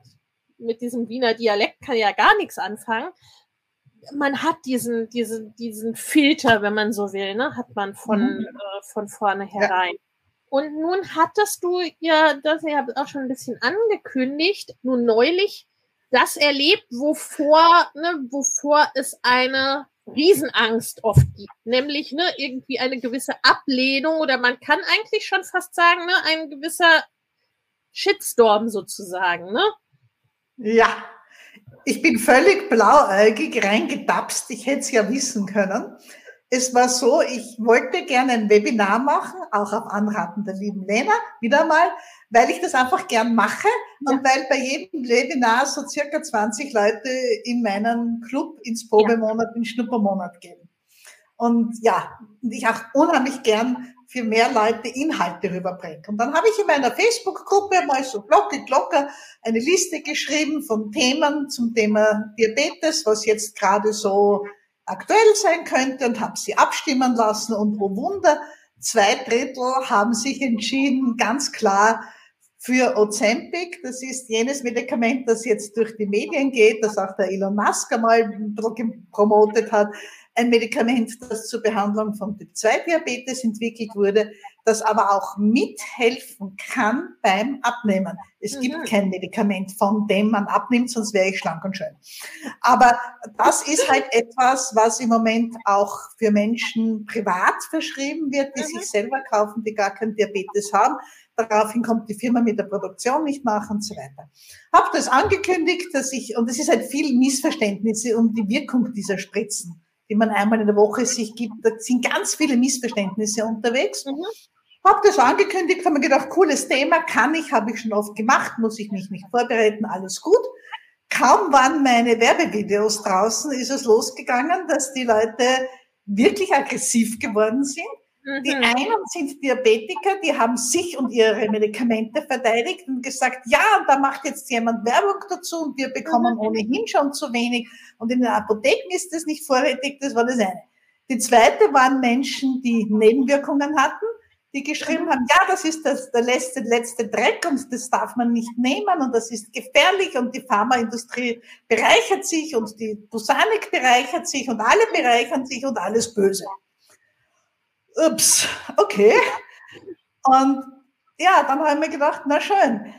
mit 0.58 0.80
diesem 0.80 1.08
Wiener 1.08 1.34
Dialekt 1.34 1.80
kann 1.80 1.96
ja 1.96 2.12
gar 2.12 2.36
nichts 2.36 2.58
anfangen, 2.58 3.12
man 4.14 4.42
hat 4.42 4.56
diesen, 4.64 5.08
diesen, 5.10 5.54
diesen 5.56 5.94
Filter, 5.94 6.62
wenn 6.62 6.74
man 6.74 6.92
so 6.92 7.12
will, 7.12 7.34
ne, 7.34 7.56
hat 7.56 7.74
man 7.74 7.94
von, 7.94 8.20
mhm. 8.20 8.46
äh, 8.46 8.82
von 8.92 9.08
vorne 9.08 9.44
herein. 9.44 9.94
Ja. 9.94 10.00
Und 10.48 10.80
nun 10.80 11.14
hattest 11.14 11.64
du 11.64 11.80
ja, 12.00 12.34
das 12.34 12.62
habt 12.62 12.96
auch 12.96 13.08
schon 13.08 13.22
ein 13.22 13.28
bisschen 13.28 13.58
angekündigt, 13.62 14.74
nun 14.82 15.04
neulich 15.04 15.66
das 16.10 16.36
erlebt, 16.36 16.86
wovor, 16.90 17.90
ne, 17.94 18.26
wovor 18.30 18.86
es 18.94 19.18
eine 19.22 19.86
Riesenangst 20.06 21.04
oft 21.04 21.26
gibt, 21.36 21.54
nämlich 21.64 22.12
ne, 22.12 22.24
irgendwie 22.36 22.78
eine 22.78 23.00
gewisse 23.00 23.34
Ablehnung 23.42 24.18
oder 24.18 24.36
man 24.36 24.60
kann 24.60 24.80
eigentlich 24.80 25.26
schon 25.26 25.42
fast 25.44 25.74
sagen, 25.74 26.04
ne, 26.04 26.12
ein 26.26 26.50
gewisser 26.50 27.04
Shitstorm 27.92 28.68
sozusagen, 28.68 29.52
ne? 29.52 29.62
Ja, 30.56 31.04
ich 31.84 32.02
bin 32.02 32.18
völlig 32.18 32.68
blauäugig 32.70 33.64
reingetapst, 33.64 34.50
ich 34.50 34.66
hätte 34.66 34.80
es 34.80 34.90
ja 34.90 35.08
wissen 35.08 35.46
können. 35.46 35.96
Es 36.50 36.74
war 36.74 36.88
so, 36.88 37.22
ich 37.22 37.56
wollte 37.58 38.04
gerne 38.04 38.32
ein 38.32 38.50
Webinar 38.50 38.98
machen, 38.98 39.40
auch 39.52 39.72
auf 39.72 39.86
Anraten 39.86 40.44
der 40.44 40.54
lieben 40.54 40.86
Lena, 40.86 41.12
wieder 41.40 41.64
mal, 41.64 41.88
weil 42.28 42.50
ich 42.50 42.60
das 42.60 42.74
einfach 42.74 43.08
gern 43.08 43.34
mache 43.34 43.68
und 44.04 44.22
weil 44.22 44.46
bei 44.50 44.58
jedem 44.58 45.08
Webinar 45.08 45.64
so 45.64 45.86
circa 45.88 46.22
20 46.22 46.74
Leute 46.74 47.08
in 47.44 47.62
meinen 47.62 48.20
Club 48.28 48.58
ins 48.64 48.86
Probemonat, 48.88 49.48
ja. 49.50 49.56
in 49.56 49.64
Schnuppermonat 49.64 50.40
gehen. 50.42 50.68
Und 51.36 51.78
ja, 51.80 52.18
ich 52.42 52.66
auch 52.66 52.80
unheimlich 52.92 53.42
gern 53.42 53.94
für 54.12 54.22
mehr 54.22 54.52
Leute 54.52 54.88
Inhalte 54.88 55.50
rüberbringe. 55.50 56.02
Und 56.06 56.18
dann 56.18 56.34
habe 56.34 56.46
ich 56.48 56.58
in 56.60 56.66
meiner 56.66 56.92
Facebook-Gruppe 56.92 57.86
mal 57.86 58.04
so 58.04 58.20
glocke, 58.20 58.62
glocker 58.64 59.08
eine 59.40 59.58
Liste 59.58 60.02
geschrieben 60.02 60.62
von 60.62 60.92
Themen 60.92 61.48
zum 61.48 61.74
Thema 61.74 62.34
Diabetes, 62.38 63.06
was 63.06 63.24
jetzt 63.24 63.58
gerade 63.58 63.94
so 63.94 64.44
aktuell 64.84 65.34
sein 65.34 65.64
könnte 65.64 66.06
und 66.06 66.20
habe 66.20 66.36
sie 66.36 66.56
abstimmen 66.58 67.14
lassen 67.14 67.54
und 67.54 67.80
oh 67.80 67.96
Wunder, 67.96 68.38
zwei 68.80 69.14
Drittel 69.26 69.88
haben 69.88 70.12
sich 70.12 70.42
entschieden, 70.42 71.16
ganz 71.16 71.50
klar 71.50 72.04
für 72.58 72.96
Ozempic. 72.96 73.80
Das 73.82 74.02
ist 74.02 74.28
jenes 74.28 74.62
Medikament, 74.62 75.26
das 75.28 75.46
jetzt 75.46 75.74
durch 75.76 75.96
die 75.96 76.06
Medien 76.06 76.52
geht, 76.52 76.84
das 76.84 76.98
auch 76.98 77.16
der 77.16 77.30
Elon 77.30 77.56
Musk 77.56 77.90
einmal 77.92 78.30
promotet 79.10 79.72
hat. 79.72 79.88
Ein 80.34 80.50
Medikament, 80.50 81.12
das 81.28 81.48
zur 81.48 81.62
Behandlung 81.62 82.14
von 82.14 82.38
Typ-2-Diabetes 82.38 83.44
entwickelt 83.44 83.90
wurde, 83.94 84.32
das 84.64 84.80
aber 84.82 85.12
auch 85.12 85.36
mithelfen 85.36 86.56
kann 86.56 87.16
beim 87.22 87.58
Abnehmen. 87.62 88.16
Es 88.40 88.58
gibt 88.58 88.78
mhm. 88.78 88.84
kein 88.84 89.08
Medikament, 89.08 89.72
von 89.72 90.06
dem 90.06 90.30
man 90.30 90.46
abnimmt, 90.46 90.90
sonst 90.90 91.14
wäre 91.14 91.28
ich 91.28 91.38
schlank 91.38 91.64
und 91.64 91.76
schön. 91.76 91.94
Aber 92.60 92.98
das 93.38 93.66
ist 93.68 93.90
halt 93.90 94.04
etwas, 94.10 94.72
was 94.74 95.00
im 95.00 95.08
Moment 95.08 95.56
auch 95.64 95.96
für 96.18 96.30
Menschen 96.30 97.06
privat 97.06 97.54
verschrieben 97.70 98.32
wird, 98.32 98.56
die 98.56 98.62
mhm. 98.62 98.66
sich 98.66 98.90
selber 98.90 99.20
kaufen, 99.30 99.62
die 99.64 99.74
gar 99.74 99.94
keinen 99.94 100.14
Diabetes 100.14 100.72
haben. 100.72 100.96
Daraufhin 101.36 101.82
kommt 101.82 102.08
die 102.08 102.14
Firma 102.14 102.40
mit 102.40 102.58
der 102.58 102.64
Produktion 102.64 103.24
nicht 103.24 103.44
nach 103.44 103.70
und 103.70 103.84
so 103.84 103.94
weiter. 103.94 104.30
Habe 104.72 104.88
das 104.92 105.08
angekündigt, 105.08 105.88
dass 105.92 106.12
ich, 106.12 106.36
und 106.36 106.48
es 106.50 106.58
ist 106.58 106.68
halt 106.68 106.84
viel 106.84 107.16
Missverständnisse 107.16 108.16
um 108.16 108.34
die 108.34 108.48
Wirkung 108.48 108.92
dieser 108.92 109.18
Spritzen, 109.18 109.81
die 110.12 110.16
man 110.16 110.28
einmal 110.28 110.60
in 110.60 110.66
der 110.66 110.76
Woche 110.76 111.06
sich 111.06 111.34
gibt. 111.34 111.54
Da 111.62 111.70
sind 111.78 112.04
ganz 112.04 112.34
viele 112.34 112.58
Missverständnisse 112.58 113.46
unterwegs. 113.46 114.04
Mhm. 114.04 114.22
Habe 114.86 115.00
das 115.04 115.18
angekündigt, 115.18 115.86
habe 115.86 115.94
mir 115.94 116.00
gedacht, 116.00 116.28
cooles 116.28 116.68
Thema, 116.68 117.02
kann 117.04 117.34
ich, 117.34 117.50
habe 117.50 117.70
ich 117.70 117.80
schon 117.80 117.94
oft 117.94 118.14
gemacht, 118.14 118.58
muss 118.58 118.78
ich 118.78 118.90
mich 118.90 119.08
nicht 119.08 119.24
vorbereiten, 119.30 119.86
alles 119.86 120.20
gut. 120.20 120.44
Kaum 121.08 121.50
waren 121.50 121.82
meine 121.82 122.20
Werbevideos 122.20 123.02
draußen, 123.02 123.52
ist 123.52 123.70
es 123.70 123.84
losgegangen, 123.84 124.66
dass 124.68 124.92
die 124.92 125.04
Leute 125.04 125.68
wirklich 126.04 126.52
aggressiv 126.52 127.18
geworden 127.18 127.64
sind 127.64 127.86
die 128.24 128.54
mhm. 128.54 128.62
einen 128.62 129.04
sind 129.06 129.42
Diabetiker, 129.42 130.20
die 130.22 130.36
haben 130.36 130.56
sich 130.56 130.96
und 130.96 131.10
ihre 131.10 131.48
Medikamente 131.50 132.22
verteidigt 132.22 132.86
und 132.86 133.02
gesagt, 133.02 133.44
ja, 133.46 133.58
da 133.88 133.98
macht 133.98 134.24
jetzt 134.24 134.48
jemand 134.48 134.86
Werbung 134.86 135.24
dazu 135.28 135.64
und 135.64 135.76
wir 135.76 135.88
bekommen 135.88 136.34
mhm. 136.34 136.40
ohnehin 136.40 136.86
schon 136.86 137.12
zu 137.12 137.32
wenig. 137.32 137.68
Und 137.98 138.12
in 138.12 138.20
den 138.20 138.28
Apotheken 138.28 138.94
ist 138.94 139.12
das 139.12 139.26
nicht 139.26 139.44
vorrätig, 139.44 139.98
das 140.00 140.14
war 140.14 140.24
das 140.24 140.38
eine. 140.38 140.62
Die 141.10 141.18
zweite 141.18 141.72
waren 141.72 141.98
Menschen, 141.98 142.62
die 142.62 142.86
Nebenwirkungen 142.88 143.76
hatten, 143.76 144.06
die 144.54 144.62
geschrieben 144.62 145.06
mhm. 145.06 145.10
haben, 145.10 145.26
ja, 145.28 145.46
das 145.48 145.64
ist 145.64 145.84
das, 145.84 146.12
der 146.12 146.22
letzte, 146.22 146.60
letzte 146.60 147.08
Dreck 147.08 147.44
und 147.50 147.72
das 147.72 147.90
darf 147.90 148.14
man 148.14 148.32
nicht 148.32 148.56
nehmen 148.56 149.00
und 149.00 149.12
das 149.12 149.32
ist 149.32 149.52
gefährlich 149.52 150.16
und 150.16 150.32
die 150.32 150.42
Pharmaindustrie 150.42 151.42
bereichert 151.66 152.24
sich 152.24 152.54
und 152.54 152.78
die 152.78 152.94
Busanik 152.94 153.72
bereichert 153.72 154.28
sich 154.28 154.48
und 154.48 154.60
alle 154.60 154.86
bereichern 154.92 155.44
sich 155.44 155.66
und 155.66 155.76
alles 155.76 156.14
böse 156.14 156.44
ups, 157.96 158.46
okay. 158.76 159.14
Und 160.24 160.64
ja, 161.18 161.44
dann 161.46 161.60
habe 161.60 161.74
ich 161.74 161.78
mir 161.78 161.90
gedacht, 161.90 162.22
na 162.26 162.40
schön, 162.40 162.92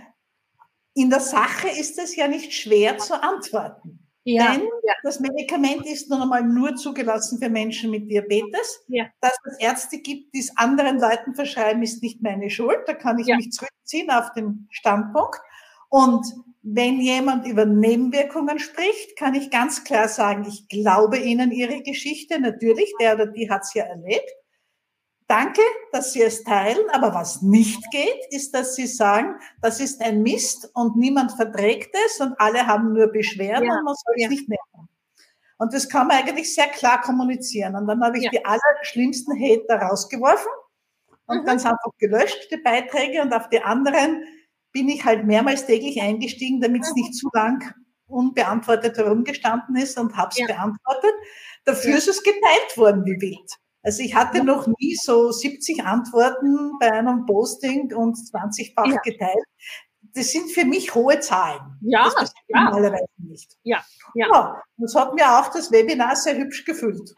in 0.93 1.09
der 1.09 1.19
Sache 1.19 1.69
ist 1.69 1.97
es 1.99 2.15
ja 2.15 2.27
nicht 2.27 2.53
schwer 2.53 2.97
zu 2.97 3.21
antworten. 3.21 3.99
Ja, 4.25 4.53
Denn 4.53 4.69
das 5.03 5.19
Medikament 5.19 5.85
ist 5.85 6.09
nun 6.09 6.21
einmal 6.21 6.43
nur 6.43 6.75
zugelassen 6.75 7.39
für 7.39 7.49
Menschen 7.49 7.91
mit 7.91 8.09
Diabetes. 8.09 8.83
Ja. 8.87 9.07
Dass 9.19 9.35
es 9.45 9.59
Ärzte 9.59 9.97
gibt, 9.97 10.33
die 10.33 10.39
es 10.39 10.55
anderen 10.55 10.97
Leuten 10.99 11.35
verschreiben, 11.35 11.83
ist 11.83 12.01
nicht 12.01 12.21
meine 12.21 12.49
Schuld. 12.49 12.79
Da 12.85 12.93
kann 12.93 13.19
ich 13.19 13.27
ja. 13.27 13.35
mich 13.35 13.51
zurückziehen 13.51 14.09
auf 14.11 14.31
den 14.31 14.67
Standpunkt. 14.71 15.41
Und 15.89 16.25
wenn 16.61 17.01
jemand 17.01 17.45
über 17.45 17.65
Nebenwirkungen 17.65 18.59
spricht, 18.59 19.17
kann 19.17 19.35
ich 19.35 19.51
ganz 19.51 19.83
klar 19.83 20.07
sagen, 20.07 20.45
ich 20.47 20.69
glaube 20.69 21.17
Ihnen 21.17 21.51
Ihre 21.51 21.81
Geschichte. 21.81 22.39
Natürlich, 22.39 22.93
der 23.01 23.15
oder 23.15 23.27
die 23.27 23.49
hat 23.49 23.63
es 23.63 23.73
ja 23.73 23.83
erlebt. 23.83 24.31
Danke, 25.27 25.61
dass 25.91 26.13
Sie 26.13 26.21
es 26.21 26.43
teilen, 26.43 26.89
aber 26.91 27.13
was 27.13 27.41
nicht 27.41 27.81
geht, 27.91 28.19
ist, 28.29 28.53
dass 28.53 28.75
Sie 28.75 28.87
sagen, 28.87 29.35
das 29.61 29.79
ist 29.79 30.01
ein 30.01 30.21
Mist 30.21 30.69
und 30.73 30.97
niemand 30.97 31.31
verträgt 31.31 31.95
es 32.05 32.19
und 32.19 32.33
alle 32.39 32.67
haben 32.67 32.93
nur 32.93 33.07
Beschwerden 33.07 33.65
ja, 33.65 33.77
und 33.77 33.85
man 33.85 33.95
soll 33.95 34.15
es 34.17 34.23
ja. 34.23 34.29
nicht 34.29 34.49
nehmen. 34.49 34.89
Und 35.57 35.73
das 35.73 35.87
kann 35.87 36.07
man 36.07 36.17
eigentlich 36.17 36.53
sehr 36.53 36.67
klar 36.67 37.01
kommunizieren. 37.01 37.75
Und 37.75 37.87
dann 37.87 38.03
habe 38.03 38.17
ich 38.17 38.25
ja. 38.25 38.31
die 38.31 38.43
allerschlimmsten 38.43 39.33
Hater 39.39 39.77
rausgeworfen 39.77 40.51
und 41.27 41.41
mhm. 41.41 41.45
ganz 41.45 41.65
einfach 41.65 41.91
gelöscht, 41.99 42.49
die 42.51 42.57
Beiträge. 42.57 43.21
Und 43.21 43.33
auf 43.33 43.47
die 43.49 43.61
anderen 43.61 44.23
bin 44.73 44.89
ich 44.89 45.05
halt 45.05 45.25
mehrmals 45.25 45.65
täglich 45.65 46.01
eingestiegen, 46.01 46.59
damit 46.59 46.83
es 46.83 46.89
mhm. 46.89 47.01
nicht 47.01 47.15
zu 47.15 47.29
lang 47.33 47.73
unbeantwortet 48.07 48.97
herumgestanden 48.97 49.75
ist 49.77 49.97
und 49.97 50.17
habe 50.17 50.29
es 50.31 50.39
ja. 50.39 50.47
beantwortet. 50.47 51.13
Dafür 51.65 51.91
ja. 51.91 51.97
ist 51.97 52.07
es 52.07 52.21
geteilt 52.23 52.77
worden 52.77 53.05
wie 53.05 53.21
wild. 53.21 53.51
Also 53.83 54.01
ich 54.01 54.15
hatte 54.15 54.39
ja. 54.39 54.43
noch 54.43 54.65
nie 54.79 54.95
so 54.95 55.31
70 55.31 55.83
Antworten 55.83 56.71
bei 56.79 56.91
einem 56.91 57.25
Posting 57.25 57.93
und 57.93 58.15
20-fach 58.15 58.87
ja. 58.87 58.99
geteilt. 59.01 59.45
Das 60.15 60.31
sind 60.31 60.51
für 60.51 60.65
mich 60.65 60.95
hohe 60.95 61.19
Zahlen. 61.19 61.77
Ja, 61.81 62.09
das 62.17 62.33
ja. 62.47 62.63
normalerweise 62.63 63.05
nicht. 63.17 63.51
Ja, 63.63 63.83
ja. 64.15 64.27
ja. 64.31 64.61
Das 64.77 64.95
hat 64.95 65.13
mir 65.13 65.39
auch 65.39 65.51
das 65.51 65.71
Webinar 65.71 66.15
sehr 66.15 66.37
hübsch 66.37 66.65
gefüllt. 66.65 67.13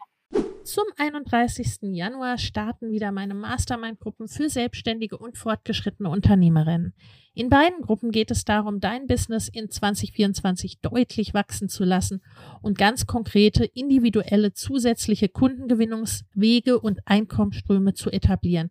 Zum 0.64 0.84
31. 0.96 1.78
Januar 1.82 2.38
starten 2.38 2.90
wieder 2.90 3.12
meine 3.12 3.34
Mastermind-Gruppen 3.34 4.26
für 4.26 4.48
selbstständige 4.48 5.16
und 5.16 5.38
fortgeschrittene 5.38 6.10
Unternehmerinnen. 6.10 6.94
In 7.38 7.50
beiden 7.50 7.82
Gruppen 7.82 8.12
geht 8.12 8.30
es 8.30 8.46
darum, 8.46 8.80
dein 8.80 9.06
Business 9.06 9.48
in 9.48 9.68
2024 9.68 10.80
deutlich 10.80 11.34
wachsen 11.34 11.68
zu 11.68 11.84
lassen 11.84 12.22
und 12.62 12.78
ganz 12.78 13.04
konkrete, 13.04 13.66
individuelle, 13.66 14.54
zusätzliche 14.54 15.28
Kundengewinnungswege 15.28 16.80
und 16.80 17.00
Einkommensströme 17.04 17.92
zu 17.92 18.10
etablieren, 18.10 18.70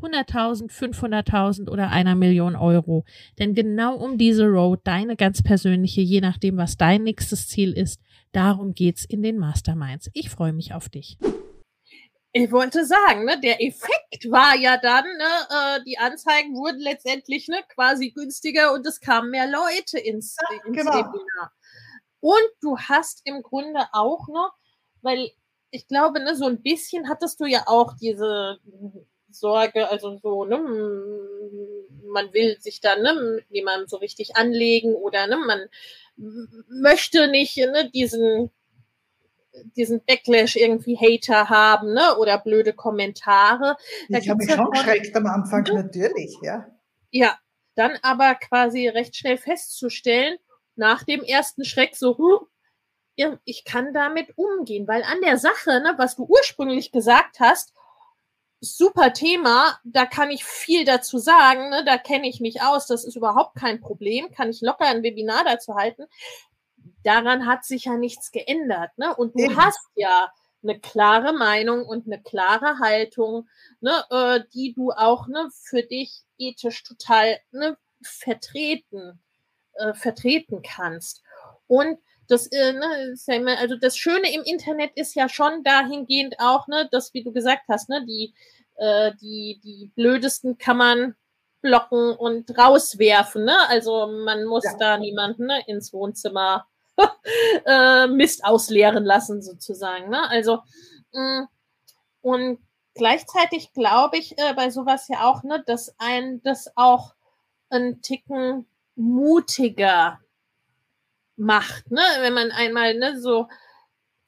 100.000, 0.00 0.70
500.000 0.70 1.70
oder 1.70 1.90
einer 1.90 2.14
Million 2.14 2.56
Euro. 2.56 3.04
Denn 3.38 3.54
genau 3.54 3.96
um 3.96 4.18
diese 4.18 4.46
Road, 4.46 4.80
deine 4.84 5.16
ganz 5.16 5.42
persönliche, 5.42 6.00
je 6.00 6.20
nachdem, 6.20 6.56
was 6.56 6.76
dein 6.76 7.02
nächstes 7.02 7.48
Ziel 7.48 7.72
ist, 7.72 8.00
darum 8.32 8.74
geht's 8.74 9.04
in 9.04 9.22
den 9.22 9.38
Masterminds. 9.38 10.10
Ich 10.12 10.30
freue 10.30 10.52
mich 10.52 10.74
auf 10.74 10.88
dich. 10.88 11.18
Ich 12.32 12.52
wollte 12.52 12.84
sagen, 12.84 13.24
ne, 13.24 13.40
der 13.40 13.62
Effekt 13.62 14.30
war 14.30 14.54
ja 14.54 14.76
dann, 14.76 15.04
ne, 15.04 15.78
äh, 15.78 15.84
die 15.84 15.98
Anzeigen 15.98 16.54
wurden 16.54 16.78
letztendlich 16.78 17.48
ne, 17.48 17.62
quasi 17.74 18.10
günstiger 18.10 18.74
und 18.74 18.86
es 18.86 19.00
kamen 19.00 19.30
mehr 19.30 19.50
Leute 19.50 19.98
ins, 19.98 20.36
ja, 20.40 20.56
ins 20.66 20.76
genau. 20.76 20.92
Webinar. 20.92 21.52
Und 22.20 22.50
du 22.60 22.78
hast 22.78 23.22
im 23.24 23.42
Grunde 23.42 23.86
auch 23.92 24.28
noch, 24.28 24.52
weil 25.00 25.30
ich 25.70 25.86
glaube, 25.88 26.20
ne, 26.20 26.34
so 26.34 26.46
ein 26.46 26.62
bisschen 26.62 27.08
hattest 27.08 27.40
du 27.40 27.46
ja 27.46 27.64
auch 27.66 27.94
diese 28.00 28.58
Sorge, 29.40 29.88
also 29.90 30.18
so, 30.22 30.44
ne, 30.44 30.58
man 32.04 32.32
will 32.32 32.60
sich 32.60 32.80
dann 32.80 33.02
ne, 33.02 33.14
mit 33.36 33.46
jemandem 33.50 33.88
so 33.88 33.96
richtig 33.96 34.36
anlegen 34.36 34.94
oder 34.94 35.26
ne, 35.26 35.36
man 35.36 35.68
möchte 36.68 37.28
nicht 37.28 37.56
ne, 37.56 37.90
diesen 37.90 38.50
diesen 39.76 40.04
Backlash 40.04 40.56
irgendwie 40.56 40.96
Hater 40.96 41.48
haben, 41.48 41.92
ne? 41.92 42.16
Oder 42.18 42.38
blöde 42.38 42.72
Kommentare. 42.72 43.76
Da 44.08 44.18
ich 44.18 44.28
habe 44.28 44.38
mich 44.44 44.52
schon 44.52 44.70
geschreckt 44.70 45.16
am 45.16 45.26
Anfang, 45.26 45.66
mhm. 45.68 45.74
natürlich, 45.74 46.36
ja. 46.42 46.66
Ja, 47.10 47.38
dann 47.74 47.98
aber 48.02 48.34
quasi 48.34 48.88
recht 48.88 49.16
schnell 49.16 49.38
festzustellen, 49.38 50.36
nach 50.76 51.04
dem 51.04 51.22
ersten 51.22 51.64
Schreck 51.64 51.96
so, 51.96 52.18
huh, 52.18 52.46
ich 53.44 53.64
kann 53.64 53.92
damit 53.92 54.36
umgehen, 54.36 54.86
weil 54.86 55.02
an 55.02 55.20
der 55.24 55.38
Sache, 55.38 55.80
ne, 55.80 55.94
was 55.96 56.16
du 56.16 56.24
ursprünglich 56.24 56.92
gesagt 56.92 57.40
hast, 57.40 57.72
super 58.60 59.12
Thema, 59.12 59.78
da 59.84 60.06
kann 60.06 60.30
ich 60.30 60.44
viel 60.44 60.84
dazu 60.84 61.18
sagen, 61.18 61.70
ne, 61.70 61.84
da 61.84 61.98
kenne 61.98 62.28
ich 62.28 62.40
mich 62.40 62.62
aus, 62.62 62.86
das 62.86 63.04
ist 63.04 63.16
überhaupt 63.16 63.54
kein 63.54 63.80
Problem, 63.80 64.30
kann 64.32 64.50
ich 64.50 64.60
locker 64.60 64.86
ein 64.86 65.02
Webinar 65.02 65.44
dazu 65.44 65.74
halten 65.74 66.06
daran 67.02 67.46
hat 67.46 67.64
sich 67.64 67.84
ja 67.84 67.96
nichts 67.96 68.32
geändert. 68.32 68.90
Ne? 68.96 69.14
Und 69.14 69.34
du 69.34 69.44
Eben. 69.44 69.56
hast 69.56 69.80
ja 69.94 70.30
eine 70.62 70.78
klare 70.78 71.32
Meinung 71.32 71.86
und 71.86 72.06
eine 72.06 72.20
klare 72.20 72.78
Haltung, 72.80 73.48
ne, 73.80 74.04
äh, 74.10 74.40
die 74.52 74.72
du 74.74 74.90
auch 74.90 75.28
ne, 75.28 75.48
für 75.52 75.82
dich 75.82 76.22
ethisch 76.36 76.82
total 76.82 77.38
ne, 77.52 77.78
vertreten, 78.02 79.20
äh, 79.74 79.94
vertreten 79.94 80.62
kannst. 80.62 81.22
Und 81.66 81.98
das, 82.28 82.46
äh, 82.48 82.72
ne, 82.72 83.58
also 83.58 83.76
das 83.76 83.96
Schöne 83.96 84.32
im 84.32 84.42
Internet 84.42 84.92
ist 84.94 85.14
ja 85.14 85.28
schon 85.28 85.64
dahingehend 85.64 86.36
auch, 86.38 86.68
ne, 86.68 86.88
dass, 86.90 87.14
wie 87.14 87.24
du 87.24 87.32
gesagt 87.32 87.62
hast, 87.68 87.88
ne, 87.88 88.04
die, 88.06 88.34
äh, 88.76 89.12
die, 89.20 89.60
die 89.64 89.90
blödesten 89.94 90.58
kann 90.58 90.76
man 90.76 91.14
blocken 91.60 92.14
und 92.14 92.56
rauswerfen. 92.56 93.44
Ne? 93.44 93.56
Also 93.68 94.06
man 94.06 94.44
muss 94.44 94.64
ja. 94.64 94.76
da 94.78 94.98
niemanden 94.98 95.46
ne, 95.46 95.62
ins 95.66 95.92
Wohnzimmer 95.92 96.66
äh, 97.66 98.06
Mist 98.06 98.44
ausleeren 98.44 99.04
lassen, 99.04 99.42
sozusagen. 99.42 100.10
Ne? 100.10 100.28
Also, 100.30 100.60
mh, 101.12 101.40
mm, 101.40 101.48
und 102.20 102.58
gleichzeitig 102.94 103.72
glaube 103.72 104.18
ich 104.18 104.38
äh, 104.38 104.54
bei 104.54 104.70
sowas 104.70 105.08
ja 105.08 105.28
auch, 105.28 105.42
ne, 105.42 105.62
dass 105.66 105.94
ein 105.98 106.42
das 106.42 106.70
auch 106.76 107.14
ein 107.70 108.02
Ticken 108.02 108.66
mutiger 108.96 110.20
macht, 111.38 111.90
ne? 111.90 112.02
Wenn 112.20 112.34
man 112.34 112.50
einmal 112.50 112.94
ne, 112.94 113.20
so 113.20 113.48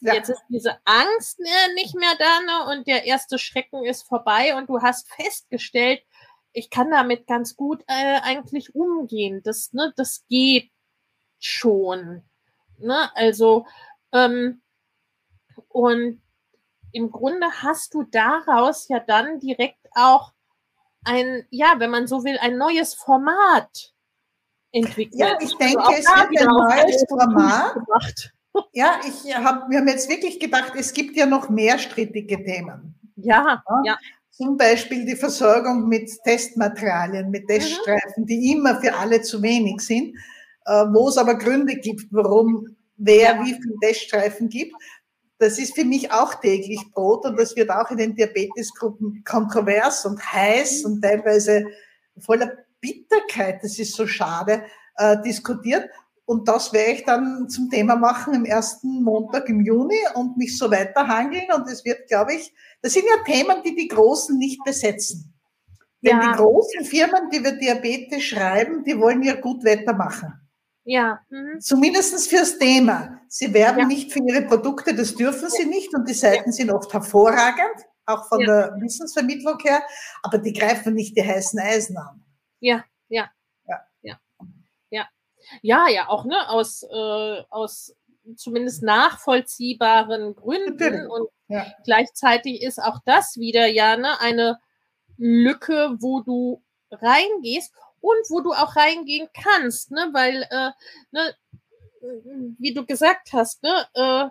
ja. 0.00 0.14
jetzt 0.14 0.30
ist 0.30 0.42
diese 0.48 0.78
Angst 0.84 1.38
ne, 1.40 1.74
nicht 1.74 1.94
mehr 1.94 2.14
da, 2.18 2.40
ne? 2.40 2.72
Und 2.72 2.86
der 2.86 3.04
erste 3.04 3.38
Schrecken 3.38 3.84
ist 3.84 4.02
vorbei 4.02 4.56
und 4.56 4.68
du 4.68 4.80
hast 4.80 5.12
festgestellt, 5.12 6.02
ich 6.52 6.70
kann 6.70 6.90
damit 6.90 7.26
ganz 7.26 7.56
gut 7.56 7.82
äh, 7.86 8.20
eigentlich 8.22 8.74
umgehen. 8.74 9.42
Das, 9.44 9.72
ne, 9.72 9.92
das 9.96 10.24
geht 10.28 10.70
schon. 11.38 12.22
Ne? 12.78 13.10
Also, 13.14 13.66
ähm, 14.12 14.62
und 15.68 16.20
im 16.92 17.10
Grunde 17.10 17.46
hast 17.62 17.94
du 17.94 18.02
daraus 18.02 18.88
ja 18.88 18.98
dann 18.98 19.38
direkt 19.38 19.86
auch 19.94 20.32
ein, 21.04 21.46
ja, 21.50 21.74
wenn 21.78 21.90
man 21.90 22.06
so 22.06 22.24
will, 22.24 22.38
ein 22.38 22.58
neues 22.58 22.94
Format 22.94 23.94
entwickelt. 24.72 25.14
Ja, 25.18 25.37
ich 25.40 25.54
denke, 25.56 25.80
also 25.80 25.92
es 25.92 26.06
wird 26.06 26.40
ein 26.40 26.46
neues 26.46 27.04
Format. 27.09 27.74
Gemacht. 27.74 28.33
Ja, 28.72 29.00
ich 29.06 29.35
hab, 29.37 29.70
wir 29.70 29.78
haben 29.78 29.88
jetzt 29.88 30.09
wirklich 30.09 30.40
gedacht, 30.40 30.72
es 30.76 30.92
gibt 30.92 31.16
ja 31.16 31.26
noch 31.26 31.48
mehr 31.48 31.78
strittige 31.78 32.42
Themen. 32.42 32.94
Ja, 33.16 33.62
ja. 33.68 33.83
ja. 33.85 33.98
Zum 34.30 34.56
Beispiel 34.56 35.04
die 35.04 35.16
Versorgung 35.16 35.88
mit 35.88 36.11
Testmaterialien, 36.24 37.30
mit 37.30 37.44
mhm. 37.44 37.48
Teststreifen, 37.48 38.24
mhm. 38.24 38.26
die 38.26 38.52
immer 38.52 38.80
für 38.80 38.94
alle 38.96 39.22
zu 39.22 39.42
wenig 39.42 39.80
sind. 39.80 40.14
Äh, 40.66 40.87
wo 40.92 41.09
es 41.09 41.18
aber 41.18 41.37
Gründe 41.37 41.74
gibt, 41.76 42.06
warum 42.11 42.76
wer 42.96 43.35
ja. 43.35 43.44
wie 43.44 43.54
viele 43.54 43.76
Teststreifen 43.83 44.48
gibt. 44.48 44.74
Das 45.38 45.59
ist 45.59 45.74
für 45.74 45.85
mich 45.85 46.12
auch 46.12 46.35
täglich 46.35 46.80
Brot 46.92 47.24
und 47.24 47.38
das 47.38 47.56
wird 47.56 47.70
auch 47.70 47.90
in 47.90 47.96
den 47.96 48.14
Diabetesgruppen 48.14 49.24
kontrovers 49.24 50.04
und 50.04 50.20
heiß 50.33 50.85
und 50.85 51.00
teilweise 51.00 51.66
voller 52.18 52.52
Bitterkeit, 52.80 53.62
das 53.62 53.78
ist 53.78 53.94
so 53.94 54.06
schade, 54.06 54.64
äh, 54.96 55.20
diskutiert. 55.22 55.88
Und 56.24 56.46
das 56.46 56.72
werde 56.72 56.92
ich 56.92 57.04
dann 57.04 57.48
zum 57.48 57.70
Thema 57.70 57.96
machen 57.96 58.34
im 58.34 58.44
ersten 58.44 59.02
Montag 59.02 59.48
im 59.48 59.60
Juni 59.62 59.98
und 60.14 60.36
mich 60.36 60.56
so 60.56 60.70
weiterhangeln. 60.70 61.50
Und 61.52 61.68
es 61.68 61.84
wird, 61.84 62.06
glaube 62.06 62.34
ich, 62.34 62.54
das 62.82 62.92
sind 62.92 63.04
ja 63.04 63.24
Themen, 63.24 63.62
die 63.64 63.74
die 63.74 63.88
Großen 63.88 64.38
nicht 64.38 64.62
besetzen. 64.64 65.34
Denn 66.02 66.18
ja. 66.18 66.30
die 66.30 66.36
großen 66.38 66.84
Firmen, 66.84 67.30
die 67.30 67.38
über 67.38 67.52
Diabetes 67.52 68.22
schreiben, 68.22 68.84
die 68.84 68.98
wollen 68.98 69.22
ja 69.22 69.34
gut 69.40 69.64
Wetter 69.64 69.92
machen. 69.92 70.32
Ja. 70.84 71.20
Mhm. 71.30 71.60
Zumindest 71.60 72.28
fürs 72.28 72.58
Thema. 72.58 73.20
Sie 73.28 73.52
werben 73.52 73.80
ja. 73.80 73.86
nicht 73.86 74.12
für 74.12 74.20
ihre 74.20 74.42
Produkte, 74.42 74.94
das 74.94 75.14
dürfen 75.14 75.48
sie 75.50 75.66
nicht 75.66 75.94
und 75.94 76.08
die 76.08 76.14
Seiten 76.14 76.50
ja. 76.50 76.52
sind 76.52 76.70
oft 76.70 76.92
hervorragend, 76.92 77.86
auch 78.06 78.28
von 78.28 78.40
ja. 78.40 78.46
der 78.46 78.80
Wissensvermittlung 78.80 79.58
her, 79.60 79.82
aber 80.22 80.38
die 80.38 80.52
greifen 80.52 80.94
nicht 80.94 81.16
die 81.16 81.22
heißen 81.22 81.58
Eisen 81.60 81.96
an. 81.96 82.24
Ja, 82.60 82.84
ja. 83.08 83.30
Ja. 83.66 83.80
Ja, 84.02 84.18
ja, 84.90 85.08
ja, 85.62 85.88
ja 85.88 86.08
auch 86.08 86.24
ne, 86.24 86.48
aus, 86.48 86.82
äh, 86.82 87.42
aus 87.50 87.94
zumindest 88.36 88.82
nachvollziehbaren 88.82 90.34
Gründen 90.36 90.78
Natürlich. 90.78 91.08
und 91.08 91.28
gleichzeitig 91.84 92.62
ist 92.62 92.78
auch 92.78 92.98
das 93.04 93.36
wieder 93.38 93.66
ja 93.66 93.96
ne, 93.96 94.20
eine 94.20 94.58
Lücke, 95.16 95.96
wo 95.98 96.20
du 96.20 96.62
reingehst 96.90 97.72
und 98.00 98.30
wo 98.30 98.40
du 98.40 98.52
auch 98.52 98.76
reingehen 98.76 99.28
kannst, 99.34 99.90
ne, 99.90 100.10
weil, 100.12 100.42
äh, 100.50 100.70
ne, 101.10 101.34
wie 102.58 102.72
du 102.74 102.86
gesagt 102.86 103.32
hast, 103.32 103.62
ne, 103.62 103.86
äh, 103.94 104.28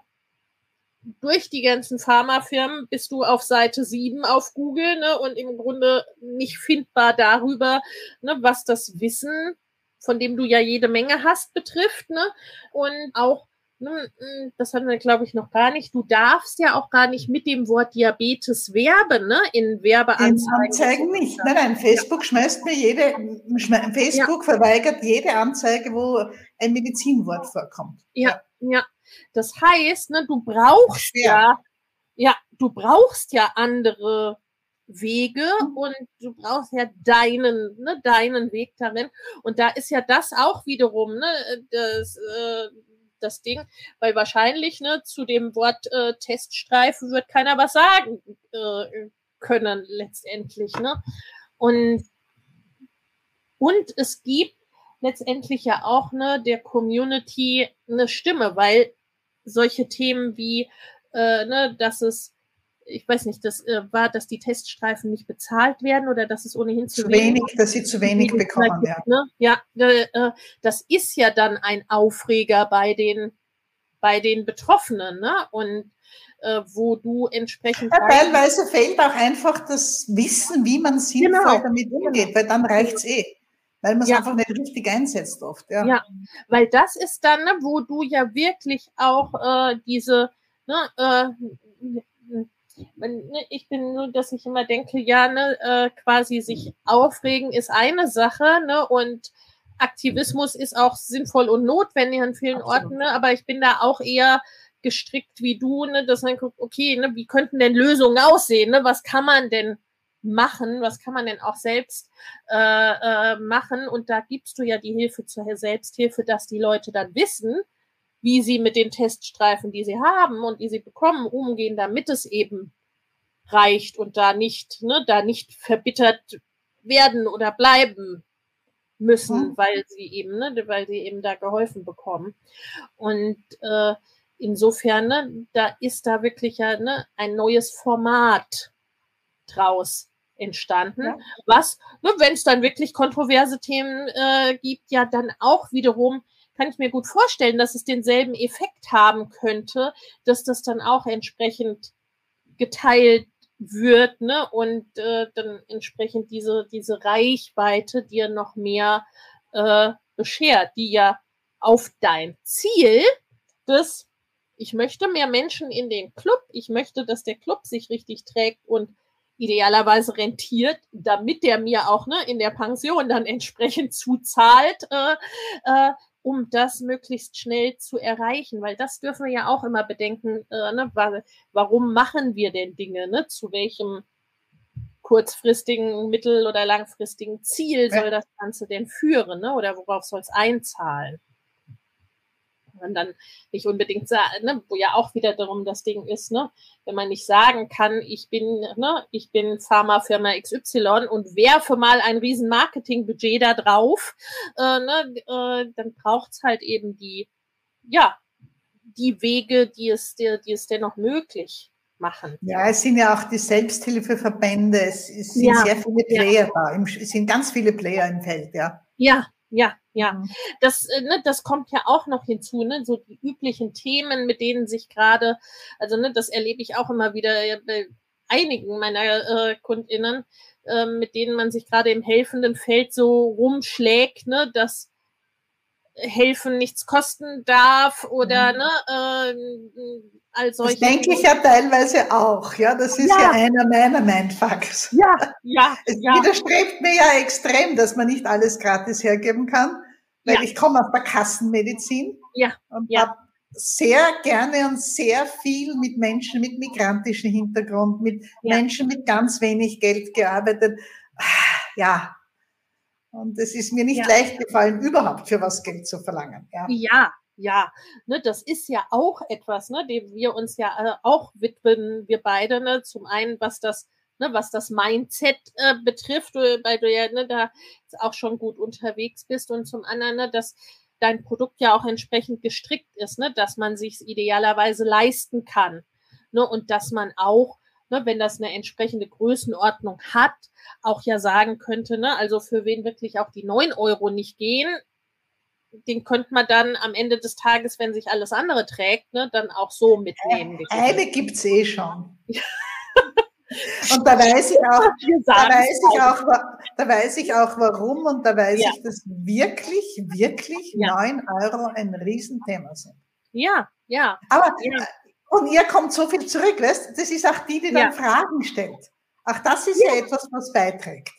durch 1.21 1.49
die 1.49 1.61
ganzen 1.61 1.99
Pharmafirmen 1.99 2.87
bist 2.89 3.11
du 3.11 3.23
auf 3.23 3.41
Seite 3.41 3.83
7 3.83 4.25
auf 4.25 4.53
Google 4.53 4.99
ne, 4.99 5.19
und 5.19 5.35
im 5.37 5.57
Grunde 5.57 6.05
nicht 6.21 6.57
findbar 6.57 7.15
darüber, 7.15 7.81
ne, 8.21 8.37
was 8.41 8.63
das 8.63 8.99
Wissen, 8.99 9.55
von 9.99 10.19
dem 10.19 10.37
du 10.37 10.45
ja 10.45 10.59
jede 10.59 10.87
Menge 10.87 11.23
hast, 11.23 11.53
betrifft. 11.53 12.09
Ne, 12.09 12.25
und 12.71 13.11
auch 13.13 13.49
Ne, 13.81 14.11
hm, 14.17 14.51
das 14.57 14.73
hatten 14.73 14.89
wir, 14.89 14.97
glaube 14.97 15.23
ich, 15.23 15.33
noch 15.33 15.51
gar 15.51 15.71
nicht. 15.71 15.95
Du 15.95 16.03
darfst 16.03 16.59
ja 16.59 16.75
auch 16.75 16.89
gar 16.89 17.07
nicht 17.07 17.29
mit 17.29 17.47
dem 17.47 17.69
Wort 17.69 17.95
Diabetes 17.95 18.73
werben, 18.73 19.29
ne? 19.29 19.39
In 19.53 19.81
Werbeanzeigen. 19.81 20.37
In 20.37 20.65
Anzeigen 20.65 21.11
nicht. 21.11 21.39
Nein, 21.45 21.55
nein, 21.55 21.75
Facebook 21.77 22.19
ja. 22.19 22.25
schmeißt 22.25 22.65
mir 22.65 22.73
jede, 22.73 23.15
Facebook 23.93 24.45
ja. 24.45 24.53
verweigert 24.53 25.01
jede 25.01 25.33
Anzeige, 25.33 25.93
wo 25.93 26.17
ein 26.57 26.73
Medizinwort 26.73 27.47
vorkommt. 27.47 28.01
Ja, 28.13 28.41
ja. 28.59 28.69
ja. 28.79 28.85
Das 29.33 29.53
heißt, 29.59 30.11
ne, 30.11 30.25
du 30.27 30.41
brauchst 30.41 31.11
ja, 31.13 31.59
ja, 32.15 32.35
du 32.51 32.69
brauchst 32.69 33.33
ja 33.33 33.51
andere 33.55 34.37
Wege 34.87 35.47
mhm. 35.61 35.77
und 35.77 35.95
du 36.19 36.33
brauchst 36.33 36.73
ja 36.73 36.89
deinen, 36.95 37.77
ne, 37.79 38.01
deinen 38.03 38.51
Weg 38.51 38.73
darin. 38.77 39.09
Und 39.43 39.59
da 39.59 39.69
ist 39.69 39.89
ja 39.89 40.01
das 40.01 40.31
auch 40.33 40.65
wiederum, 40.65 41.15
ne, 41.15 41.65
das, 41.71 42.17
äh, 42.17 42.67
das 43.19 43.41
Ding, 43.41 43.61
weil 43.99 44.15
wahrscheinlich 44.15 44.81
ne, 44.81 45.01
zu 45.03 45.25
dem 45.25 45.55
Wort 45.55 45.87
äh, 45.91 46.13
Teststreifen 46.19 47.11
wird 47.11 47.27
keiner 47.27 47.57
was 47.57 47.73
sagen 47.73 48.21
äh, 48.51 49.09
können 49.39 49.85
letztendlich. 49.87 50.73
Ne? 50.79 51.01
Und, 51.57 52.03
und 53.57 53.93
es 53.97 54.23
gibt 54.23 54.55
letztendlich 55.01 55.65
ja 55.65 55.83
auch 55.83 56.11
ne, 56.11 56.41
der 56.45 56.59
Community 56.59 57.69
eine 57.87 58.07
Stimme, 58.07 58.55
weil 58.55 58.93
solche 59.49 59.87
Themen 59.87 60.37
wie, 60.37 60.69
äh, 61.13 61.45
ne, 61.45 61.75
dass 61.77 62.01
es 62.01 62.33
ich 62.91 63.07
weiß 63.07 63.25
nicht, 63.25 63.45
das 63.45 63.63
äh, 63.67 63.81
war, 63.91 64.09
dass 64.09 64.25
die 64.25 64.39
Teststreifen 64.39 65.11
nicht 65.11 65.27
bezahlt 65.27 65.83
werden 65.83 66.09
oder 66.09 66.25
dass 66.25 66.45
es 66.45 66.55
ohnehin 66.55 66.89
zu, 66.89 67.03
zu 67.03 67.07
wenig, 67.07 67.41
wenig 67.41 67.55
dass 67.55 67.71
sie 67.71 67.83
zu 67.83 68.01
wenig 68.01 68.31
bekommen. 68.31 68.83
Ja, 68.83 68.97
ne? 69.05 69.25
ja 69.37 69.61
äh, 69.75 70.31
das 70.63 70.83
ist 70.89 71.15
ja 71.15 71.29
dann 71.29 71.57
ein 71.57 71.83
Aufreger 71.87 72.65
bei 72.65 72.95
den 72.95 73.31
bei 74.01 74.19
den 74.19 74.45
Betroffenen, 74.45 75.19
ne? 75.19 75.33
Und 75.51 75.91
äh, 76.41 76.61
wo 76.73 76.95
du 76.95 77.27
entsprechend. 77.27 77.91
Ja, 77.91 78.07
teilweise 78.07 78.65
fehlt 78.67 78.99
auch 78.99 79.13
einfach 79.13 79.65
das 79.67 80.05
Wissen, 80.09 80.65
wie 80.65 80.79
man 80.79 80.99
sinnvoll 80.99 81.43
genau. 81.43 81.61
damit 81.61 81.91
umgeht, 81.91 82.33
weil 82.33 82.47
dann 82.47 82.65
reicht's 82.65 83.03
eh. 83.05 83.25
Weil 83.81 83.93
man 83.93 84.03
es 84.03 84.09
ja. 84.09 84.17
einfach 84.17 84.35
nicht 84.35 84.49
richtig 84.49 84.89
einsetzt 84.89 85.41
oft. 85.41 85.69
Ja. 85.69 85.85
ja, 85.85 86.03
weil 86.49 86.67
das 86.67 86.95
ist 86.95 87.23
dann, 87.23 87.43
ne, 87.45 87.51
wo 87.61 87.79
du 87.79 88.01
ja 88.03 88.33
wirklich 88.33 88.89
auch 88.97 89.33
äh, 89.33 89.77
diese, 89.85 90.29
ne, 90.67 90.89
äh, 90.97 92.01
Ne, 92.95 93.45
ich 93.49 93.67
bin 93.67 93.93
nur, 93.93 94.11
dass 94.11 94.31
ich 94.31 94.45
immer 94.45 94.65
denke, 94.65 94.99
ja, 94.99 95.27
ne, 95.27 95.57
äh, 95.61 95.89
quasi 96.01 96.41
sich 96.41 96.73
aufregen 96.85 97.51
ist 97.51 97.69
eine 97.69 98.07
Sache, 98.07 98.61
ne, 98.65 98.87
und 98.87 99.31
Aktivismus 99.77 100.55
ist 100.55 100.75
auch 100.77 100.95
sinnvoll 100.95 101.49
und 101.49 101.65
notwendig 101.65 102.21
an 102.21 102.35
vielen 102.35 102.61
Absolut. 102.61 102.83
Orten, 102.83 102.97
ne, 102.97 103.11
aber 103.11 103.33
ich 103.33 103.45
bin 103.45 103.61
da 103.61 103.79
auch 103.81 104.01
eher 104.01 104.41
gestrickt 104.81 105.41
wie 105.41 105.57
du, 105.57 105.85
ne, 105.85 106.05
dass 106.05 106.21
man 106.21 106.37
guckt, 106.37 106.59
okay, 106.59 106.95
ne, 106.95 107.15
wie 107.15 107.25
könnten 107.25 107.59
denn 107.59 107.75
Lösungen 107.75 108.17
aussehen, 108.17 108.71
ne, 108.71 108.83
was 108.83 109.03
kann 109.03 109.25
man 109.25 109.49
denn 109.49 109.77
machen, 110.21 110.81
was 110.81 110.99
kann 110.99 111.13
man 111.13 111.25
denn 111.25 111.39
auch 111.39 111.55
selbst 111.55 112.09
äh, 112.49 112.55
äh, 112.55 113.39
machen 113.39 113.87
und 113.87 114.09
da 114.09 114.19
gibst 114.21 114.57
du 114.59 114.63
ja 114.63 114.77
die 114.77 114.93
Hilfe 114.93 115.25
zur 115.25 115.45
Selbsthilfe, 115.55 116.23
dass 116.23 116.47
die 116.47 116.59
Leute 116.59 116.91
dann 116.91 117.15
wissen, 117.15 117.61
wie 118.21 118.41
sie 118.41 118.59
mit 118.59 118.75
den 118.75 118.91
Teststreifen, 118.91 119.71
die 119.71 119.85
sie 119.85 119.97
haben 119.97 120.43
und 120.43 120.59
die 120.59 120.69
sie 120.69 120.79
bekommen, 120.79 121.25
umgehen, 121.25 121.77
damit 121.77 122.09
es 122.09 122.25
eben 122.25 122.73
reicht 123.47 123.97
und 123.97 124.17
da 124.17 124.33
nicht, 124.33 124.81
ne, 124.81 125.03
da 125.07 125.23
nicht 125.23 125.53
verbittert 125.53 126.21
werden 126.83 127.27
oder 127.27 127.51
bleiben 127.51 128.23
müssen, 128.97 129.49
mhm. 129.49 129.57
weil 129.57 129.83
sie 129.87 130.11
eben, 130.13 130.37
ne, 130.37 130.63
weil 130.67 130.85
sie 130.87 130.99
eben 130.99 131.21
da 131.21 131.35
geholfen 131.35 131.85
bekommen. 131.85 132.35
Und 132.97 133.41
äh, 133.61 133.95
insofern, 134.37 135.07
ne, 135.07 135.47
da 135.53 135.77
ist 135.79 136.05
da 136.05 136.21
wirklich 136.21 136.57
ja 136.57 136.77
ne, 136.77 137.05
ein 137.15 137.35
neues 137.35 137.71
Format 137.71 138.71
draus 139.47 140.08
entstanden, 140.39 141.05
ja. 141.05 141.17
was, 141.45 141.77
ne, 142.01 142.11
wenn 142.17 142.33
es 142.33 142.43
dann 142.43 142.61
wirklich 142.61 142.93
kontroverse 142.93 143.59
Themen 143.59 144.07
äh, 144.07 144.57
gibt, 144.61 144.91
ja 144.91 145.05
dann 145.05 145.31
auch 145.39 145.71
wiederum 145.71 146.23
kann 146.59 146.69
ich 146.69 146.77
mir 146.77 146.89
gut 146.89 147.07
vorstellen, 147.07 147.57
dass 147.57 147.73
es 147.73 147.85
denselben 147.85 148.33
Effekt 148.33 148.91
haben 148.91 149.29
könnte, 149.29 149.93
dass 150.25 150.43
das 150.43 150.61
dann 150.61 150.81
auch 150.81 151.05
entsprechend 151.05 151.93
geteilt 152.57 153.27
wird, 153.59 154.19
ne? 154.19 154.45
Und 154.51 154.85
äh, 154.97 155.27
dann 155.35 155.61
entsprechend 155.69 156.31
diese, 156.31 156.67
diese 156.69 157.03
Reichweite 157.03 158.03
dir 158.03 158.27
noch 158.27 158.57
mehr 158.57 159.05
äh, 159.53 159.93
beschert, 160.17 160.71
die 160.75 160.91
ja 160.91 161.17
auf 161.61 161.91
dein 162.01 162.37
Ziel 162.43 163.03
des, 163.67 164.09
ich 164.57 164.73
möchte 164.73 165.07
mehr 165.07 165.27
Menschen 165.27 165.71
in 165.71 165.89
den 165.89 166.13
Club, 166.15 166.41
ich 166.49 166.67
möchte, 166.67 167.05
dass 167.05 167.23
der 167.23 167.35
Club 167.35 167.61
sich 167.63 167.89
richtig 167.89 168.25
trägt 168.25 168.67
und 168.67 168.95
idealerweise 169.39 170.15
rentiert, 170.17 170.77
damit 170.91 171.43
der 171.43 171.59
mir 171.59 171.89
auch 171.89 172.05
ne, 172.07 172.17
in 172.27 172.39
der 172.39 172.51
Pension 172.51 173.09
dann 173.09 173.25
entsprechend 173.25 173.93
zuzahlt, 173.93 174.83
äh, 174.91 175.15
äh, 175.63 175.91
um 176.21 176.49
das 176.51 176.81
möglichst 176.81 177.37
schnell 177.37 177.77
zu 177.77 177.97
erreichen, 177.97 178.61
weil 178.61 178.75
das 178.75 178.99
dürfen 178.99 179.25
wir 179.25 179.33
ja 179.33 179.47
auch 179.47 179.63
immer 179.63 179.83
bedenken, 179.83 180.45
äh, 180.51 180.73
ne, 180.73 180.91
warum 181.53 181.93
machen 181.93 182.35
wir 182.35 182.51
denn 182.51 182.75
Dinge, 182.75 183.07
ne, 183.07 183.25
zu 183.27 183.51
welchem 183.51 184.03
kurzfristigen, 185.01 186.09
mittel- 186.09 186.45
oder 186.45 186.65
langfristigen 186.65 187.41
Ziel 187.41 187.89
soll 187.91 188.11
das 188.11 188.25
Ganze 188.37 188.67
denn 188.67 188.87
führen, 188.87 189.39
ne, 189.39 189.55
oder 189.55 189.75
worauf 189.77 190.03
soll 190.03 190.19
es 190.19 190.29
einzahlen? 190.29 191.19
Man 192.79 192.93
dann 192.93 193.13
nicht 193.51 193.65
unbedingt 193.65 194.07
sagen, 194.07 194.43
ne, 194.43 194.63
wo 194.67 194.75
ja 194.75 194.93
auch 194.93 195.13
wieder 195.15 195.35
darum 195.35 195.65
das 195.65 195.83
Ding 195.83 196.07
ist, 196.07 196.31
ne, 196.31 196.49
wenn 196.85 196.95
man 196.95 197.09
nicht 197.09 197.25
sagen 197.25 197.69
kann, 197.69 198.01
ich 198.01 198.29
bin, 198.29 198.45
ne, 198.77 199.05
ich 199.11 199.31
bin 199.31 199.59
Pharmafirma 199.59 200.33
XY 200.41 201.07
und 201.09 201.35
werfe 201.35 201.75
mal 201.75 202.01
ein 202.01 202.17
riesen 202.17 202.49
Marketingbudget 202.49 203.41
da 203.41 203.53
drauf, 203.53 204.15
äh, 204.57 204.79
ne, 204.79 205.13
äh, 205.15 205.71
dann 205.75 205.93
braucht's 206.01 206.41
halt 206.43 206.61
eben 206.61 206.95
die, 206.95 207.27
ja, 207.83 208.17
die 208.97 209.21
Wege, 209.21 209.67
die 209.67 209.89
es, 209.89 210.15
die, 210.15 210.37
die 210.45 210.53
es 210.53 210.67
dennoch 210.67 210.97
möglich 210.97 211.71
machen. 211.99 212.37
Ja, 212.41 212.69
es 212.69 212.81
sind 212.81 212.97
ja 212.97 213.13
auch 213.13 213.23
die 213.23 213.37
Selbsthilfeverbände, 213.37 214.79
es, 214.81 215.07
sind 215.07 215.43
ja, 215.43 215.63
sehr 215.63 215.75
viele 215.75 216.03
Player 216.07 216.47
ja. 216.47 216.49
da, 216.53 216.83
es 216.83 217.09
sind 217.09 217.27
ganz 217.27 217.51
viele 217.51 217.73
Player 217.73 218.07
im 218.09 218.21
Feld, 218.21 218.53
ja. 218.53 218.81
Ja, 218.97 219.27
ja, 219.49 219.75
ja. 219.93 220.13
Mhm. 220.13 220.29
Das, 220.61 220.85
äh, 220.89 221.01
ne, 221.01 221.21
das 221.23 221.43
kommt 221.43 221.71
ja 221.71 221.81
auch 221.85 222.07
noch 222.07 222.25
hinzu, 222.25 222.63
ne? 222.63 222.83
So 222.85 222.97
die 222.97 223.19
üblichen 223.21 223.73
Themen, 223.73 224.25
mit 224.25 224.41
denen 224.41 224.67
sich 224.67 224.89
gerade, 224.89 225.37
also 225.79 225.97
ne, 225.97 226.11
das 226.13 226.29
erlebe 226.29 226.61
ich 226.61 226.75
auch 226.75 226.89
immer 226.89 227.13
wieder 227.13 227.31
bei 227.65 227.87
einigen 228.27 228.77
meiner 228.79 229.49
äh, 229.51 229.55
KundInnen, 229.61 230.23
äh, 230.65 230.85
mit 230.85 231.15
denen 231.15 231.35
man 231.35 231.51
sich 231.51 231.65
gerade 231.65 231.89
im 231.91 232.03
helfenden 232.03 232.55
Feld 232.55 232.93
so 232.93 233.23
rumschlägt, 233.29 234.27
ne, 234.27 234.51
dass 234.53 234.88
helfen 236.01 236.57
nichts 236.57 236.85
kosten 236.85 237.43
darf 237.45 238.05
oder 238.09 238.53
mhm. 238.53 238.59
ne, 238.59 238.69
äh, 238.87 240.19
all 240.33 240.53
solche. 240.53 240.79
Das 240.79 240.89
denke 240.89 241.13
ich 241.13 241.21
ja 241.21 241.35
teilweise 241.35 242.11
auch, 242.11 242.53
ja. 242.55 242.75
Das 242.75 242.97
ist 242.97 243.09
ja, 243.09 243.19
ja 243.19 243.31
einer 243.31 243.67
meiner 243.67 244.01
Mindfucks. 244.01 244.91
Ja, 244.91 245.33
ja. 245.43 245.77
Es 245.85 245.97
ja. 246.01 246.15
widerstrebt 246.15 246.81
mir 246.81 246.95
ja 246.95 247.19
extrem, 247.19 247.75
dass 247.75 247.95
man 247.95 248.07
nicht 248.07 248.25
alles 248.25 248.59
gratis 248.59 249.03
hergeben 249.03 249.47
kann, 249.47 249.71
weil 250.25 250.35
ja. 250.35 250.41
ich 250.41 250.55
komme 250.55 250.79
aus 250.79 250.91
der 250.93 251.01
Kassenmedizin 251.01 252.17
ja. 252.35 252.53
und 252.69 252.87
ja. 252.89 253.01
habe 253.01 253.15
sehr 253.51 254.05
gerne 254.23 254.67
und 254.67 254.81
sehr 254.81 255.25
viel 255.25 255.75
mit 255.75 255.97
Menschen 255.97 256.39
mit 256.39 256.59
migrantischem 256.59 257.31
Hintergrund, 257.31 258.01
mit. 258.01 258.23
Menschen 258.43 258.87
mit 258.87 259.05
ganz 259.05 259.41
wenig 259.41 259.79
Geld 259.79 260.13
gearbeitet. 260.13 260.79
Ja, 261.75 262.15
und 263.11 263.37
es 263.39 263.55
ist 263.55 263.73
mir 263.73 263.83
nicht 263.83 263.99
ja. 263.99 264.07
leicht 264.07 264.39
gefallen, 264.39 264.81
überhaupt 264.81 265.27
für 265.27 265.41
was 265.41 265.63
Geld 265.63 265.87
zu 265.87 265.99
verlangen. 265.99 266.47
Ja, 266.51 266.67
ja, 266.69 267.13
ja, 267.35 267.71
ne, 268.05 268.21
das 268.21 268.41
ist 268.41 268.67
ja 268.67 268.85
auch 268.91 269.21
etwas, 269.29 269.69
ne, 269.69 269.85
dem 269.87 270.13
wir 270.13 270.35
uns 270.35 270.57
ja 270.57 270.75
äh, 270.77 270.97
auch 271.03 271.31
widmen, 271.35 272.05
wir 272.07 272.21
beide, 272.21 272.59
ne, 272.59 272.83
zum 272.83 273.05
einen, 273.05 273.39
was 273.39 273.59
das, 273.59 273.87
ne, 274.19 274.33
was 274.33 274.51
das 274.51 274.69
Mindset 274.69 275.39
äh, 275.55 275.75
betrifft, 275.85 276.35
weil 276.35 276.79
du 276.79 276.91
ja 276.91 277.09
ne, 277.11 277.27
da 277.27 277.51
auch 277.99 278.13
schon 278.13 278.37
gut 278.39 278.57
unterwegs 278.57 279.25
bist 279.25 279.51
und 279.51 279.65
zum 279.65 279.85
anderen, 279.85 280.17
ne, 280.17 280.29
dass 280.29 280.55
dein 280.99 281.23
Produkt 281.23 281.61
ja 281.61 281.73
auch 281.73 281.85
entsprechend 281.85 282.41
gestrickt 282.41 282.91
ist, 282.95 283.19
ne, 283.19 283.33
dass 283.33 283.55
man 283.55 283.77
sich 283.77 284.01
idealerweise 284.05 284.83
leisten 284.83 285.45
kann, 285.45 285.83
ne, 286.31 286.45
und 286.45 286.69
dass 286.71 286.91
man 286.91 287.13
auch 287.15 287.58
Ne, 287.89 288.05
wenn 288.05 288.19
das 288.19 288.39
eine 288.39 288.53
entsprechende 288.53 289.07
Größenordnung 289.07 289.99
hat, 290.01 290.35
auch 290.83 291.01
ja 291.03 291.17
sagen 291.17 291.57
könnte, 291.57 291.97
ne, 291.97 292.15
also 292.17 292.39
für 292.39 292.63
wen 292.63 292.83
wirklich 292.83 293.19
auch 293.19 293.31
die 293.31 293.43
neun 293.43 293.73
Euro 293.73 294.09
nicht 294.09 294.37
gehen, 294.37 294.69
den 295.87 296.03
könnte 296.03 296.33
man 296.33 296.45
dann 296.47 296.75
am 296.75 296.93
Ende 296.93 297.19
des 297.19 297.35
Tages, 297.35 297.79
wenn 297.79 297.93
sich 297.93 298.07
alles 298.07 298.31
andere 298.31 298.65
trägt, 298.65 299.11
ne, 299.13 299.29
dann 299.31 299.49
auch 299.51 299.71
so 299.71 299.97
mitnehmen. 299.97 300.59
Eine 300.69 301.07
gibt 301.07 301.31
es 301.31 301.45
eh 301.45 301.65
schon. 301.65 302.17
Und 303.91 304.05
da 304.05 304.17
weiß 304.17 304.51
ich 304.51 304.59
auch, 304.59 304.91
da 305.25 305.49
weiß 305.49 305.79
ich 305.91 306.01
auch, 306.01 306.23
da 306.77 306.87
weiß 306.87 307.17
ich 307.17 307.33
auch 307.33 307.57
warum 307.57 308.05
und 308.05 308.23
da 308.23 308.37
weiß 308.37 308.59
ja. 308.59 308.69
ich, 308.71 308.83
dass 308.83 309.01
wirklich, 309.05 310.03
wirklich 310.05 310.75
ja. 310.77 310.93
9 310.93 311.23
Euro 311.41 311.65
ein 311.73 311.95
Riesenthema 311.95 312.75
sind. 312.75 312.93
Ja, 313.31 313.67
ja. 313.87 314.19
Aber, 314.29 314.53
ja. 314.61 314.85
Und 315.29 315.47
ihr 315.47 315.63
kommt 315.65 315.93
so 315.93 316.07
viel 316.07 316.25
zurück, 316.25 316.59
weißt 316.59 316.97
Das 316.97 317.11
ist 317.11 317.27
auch 317.27 317.39
die, 317.45 317.61
die 317.61 317.71
dann 317.71 317.93
Fragen 317.93 318.43
stellt. 318.43 318.91
Ach, 319.23 319.43
das 319.43 319.67
ist 319.67 319.83
ja, 319.83 319.95
etwas, 319.95 320.27
was 320.31 320.51
beiträgt. 320.51 321.11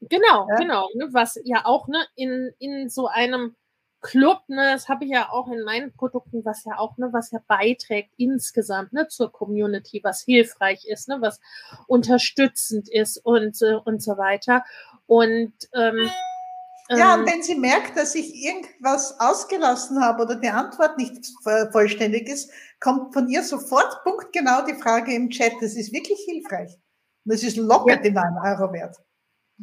Genau, 0.00 0.46
genau. 0.58 0.88
Ne, 0.94 1.08
was 1.10 1.38
ja 1.44 1.64
auch 1.64 1.88
ne, 1.88 1.98
in, 2.14 2.52
in 2.58 2.88
so 2.88 3.08
einem 3.08 3.56
Club, 4.00 4.42
ne, 4.46 4.74
das 4.74 4.88
habe 4.88 5.04
ich 5.04 5.10
ja 5.10 5.30
auch 5.30 5.48
in 5.48 5.64
meinen 5.64 5.92
Produkten, 5.92 6.44
was 6.44 6.64
ja 6.64 6.78
auch, 6.78 6.96
ne, 6.98 7.08
was 7.12 7.32
ja 7.32 7.40
beiträgt 7.48 8.12
insgesamt, 8.16 8.92
ne, 8.92 9.08
zur 9.08 9.32
Community, 9.32 10.00
was 10.04 10.22
hilfreich 10.22 10.86
ist, 10.86 11.08
ne, 11.08 11.20
was 11.20 11.40
unterstützend 11.88 12.88
ist 12.88 13.16
und, 13.18 13.60
äh, 13.60 13.74
und 13.74 14.00
so 14.00 14.16
weiter. 14.16 14.64
Und 15.06 15.52
ähm, 15.74 16.08
ja, 16.90 17.14
und 17.14 17.20
ähm, 17.20 17.26
wenn 17.26 17.42
sie 17.42 17.54
merkt, 17.54 17.96
dass 17.96 18.14
ich 18.14 18.34
irgendwas 18.34 19.18
ausgelassen 19.20 20.02
habe 20.02 20.22
oder 20.22 20.36
die 20.36 20.48
Antwort 20.48 20.96
nicht 20.96 21.26
vollständig 21.72 22.28
ist, 22.28 22.50
kommt 22.80 23.12
von 23.12 23.28
ihr 23.28 23.42
sofort 23.42 24.02
punktgenau 24.04 24.64
die 24.66 24.74
Frage 24.74 25.14
im 25.14 25.28
Chat. 25.28 25.52
Das 25.60 25.74
ist 25.74 25.92
wirklich 25.92 26.18
hilfreich. 26.24 26.72
Und 27.24 27.32
das 27.34 27.42
ist 27.42 27.56
locker 27.56 27.94
ja. 27.94 28.02
die 28.02 28.10
9 28.10 28.24
Euro 28.42 28.72
wert. 28.72 28.96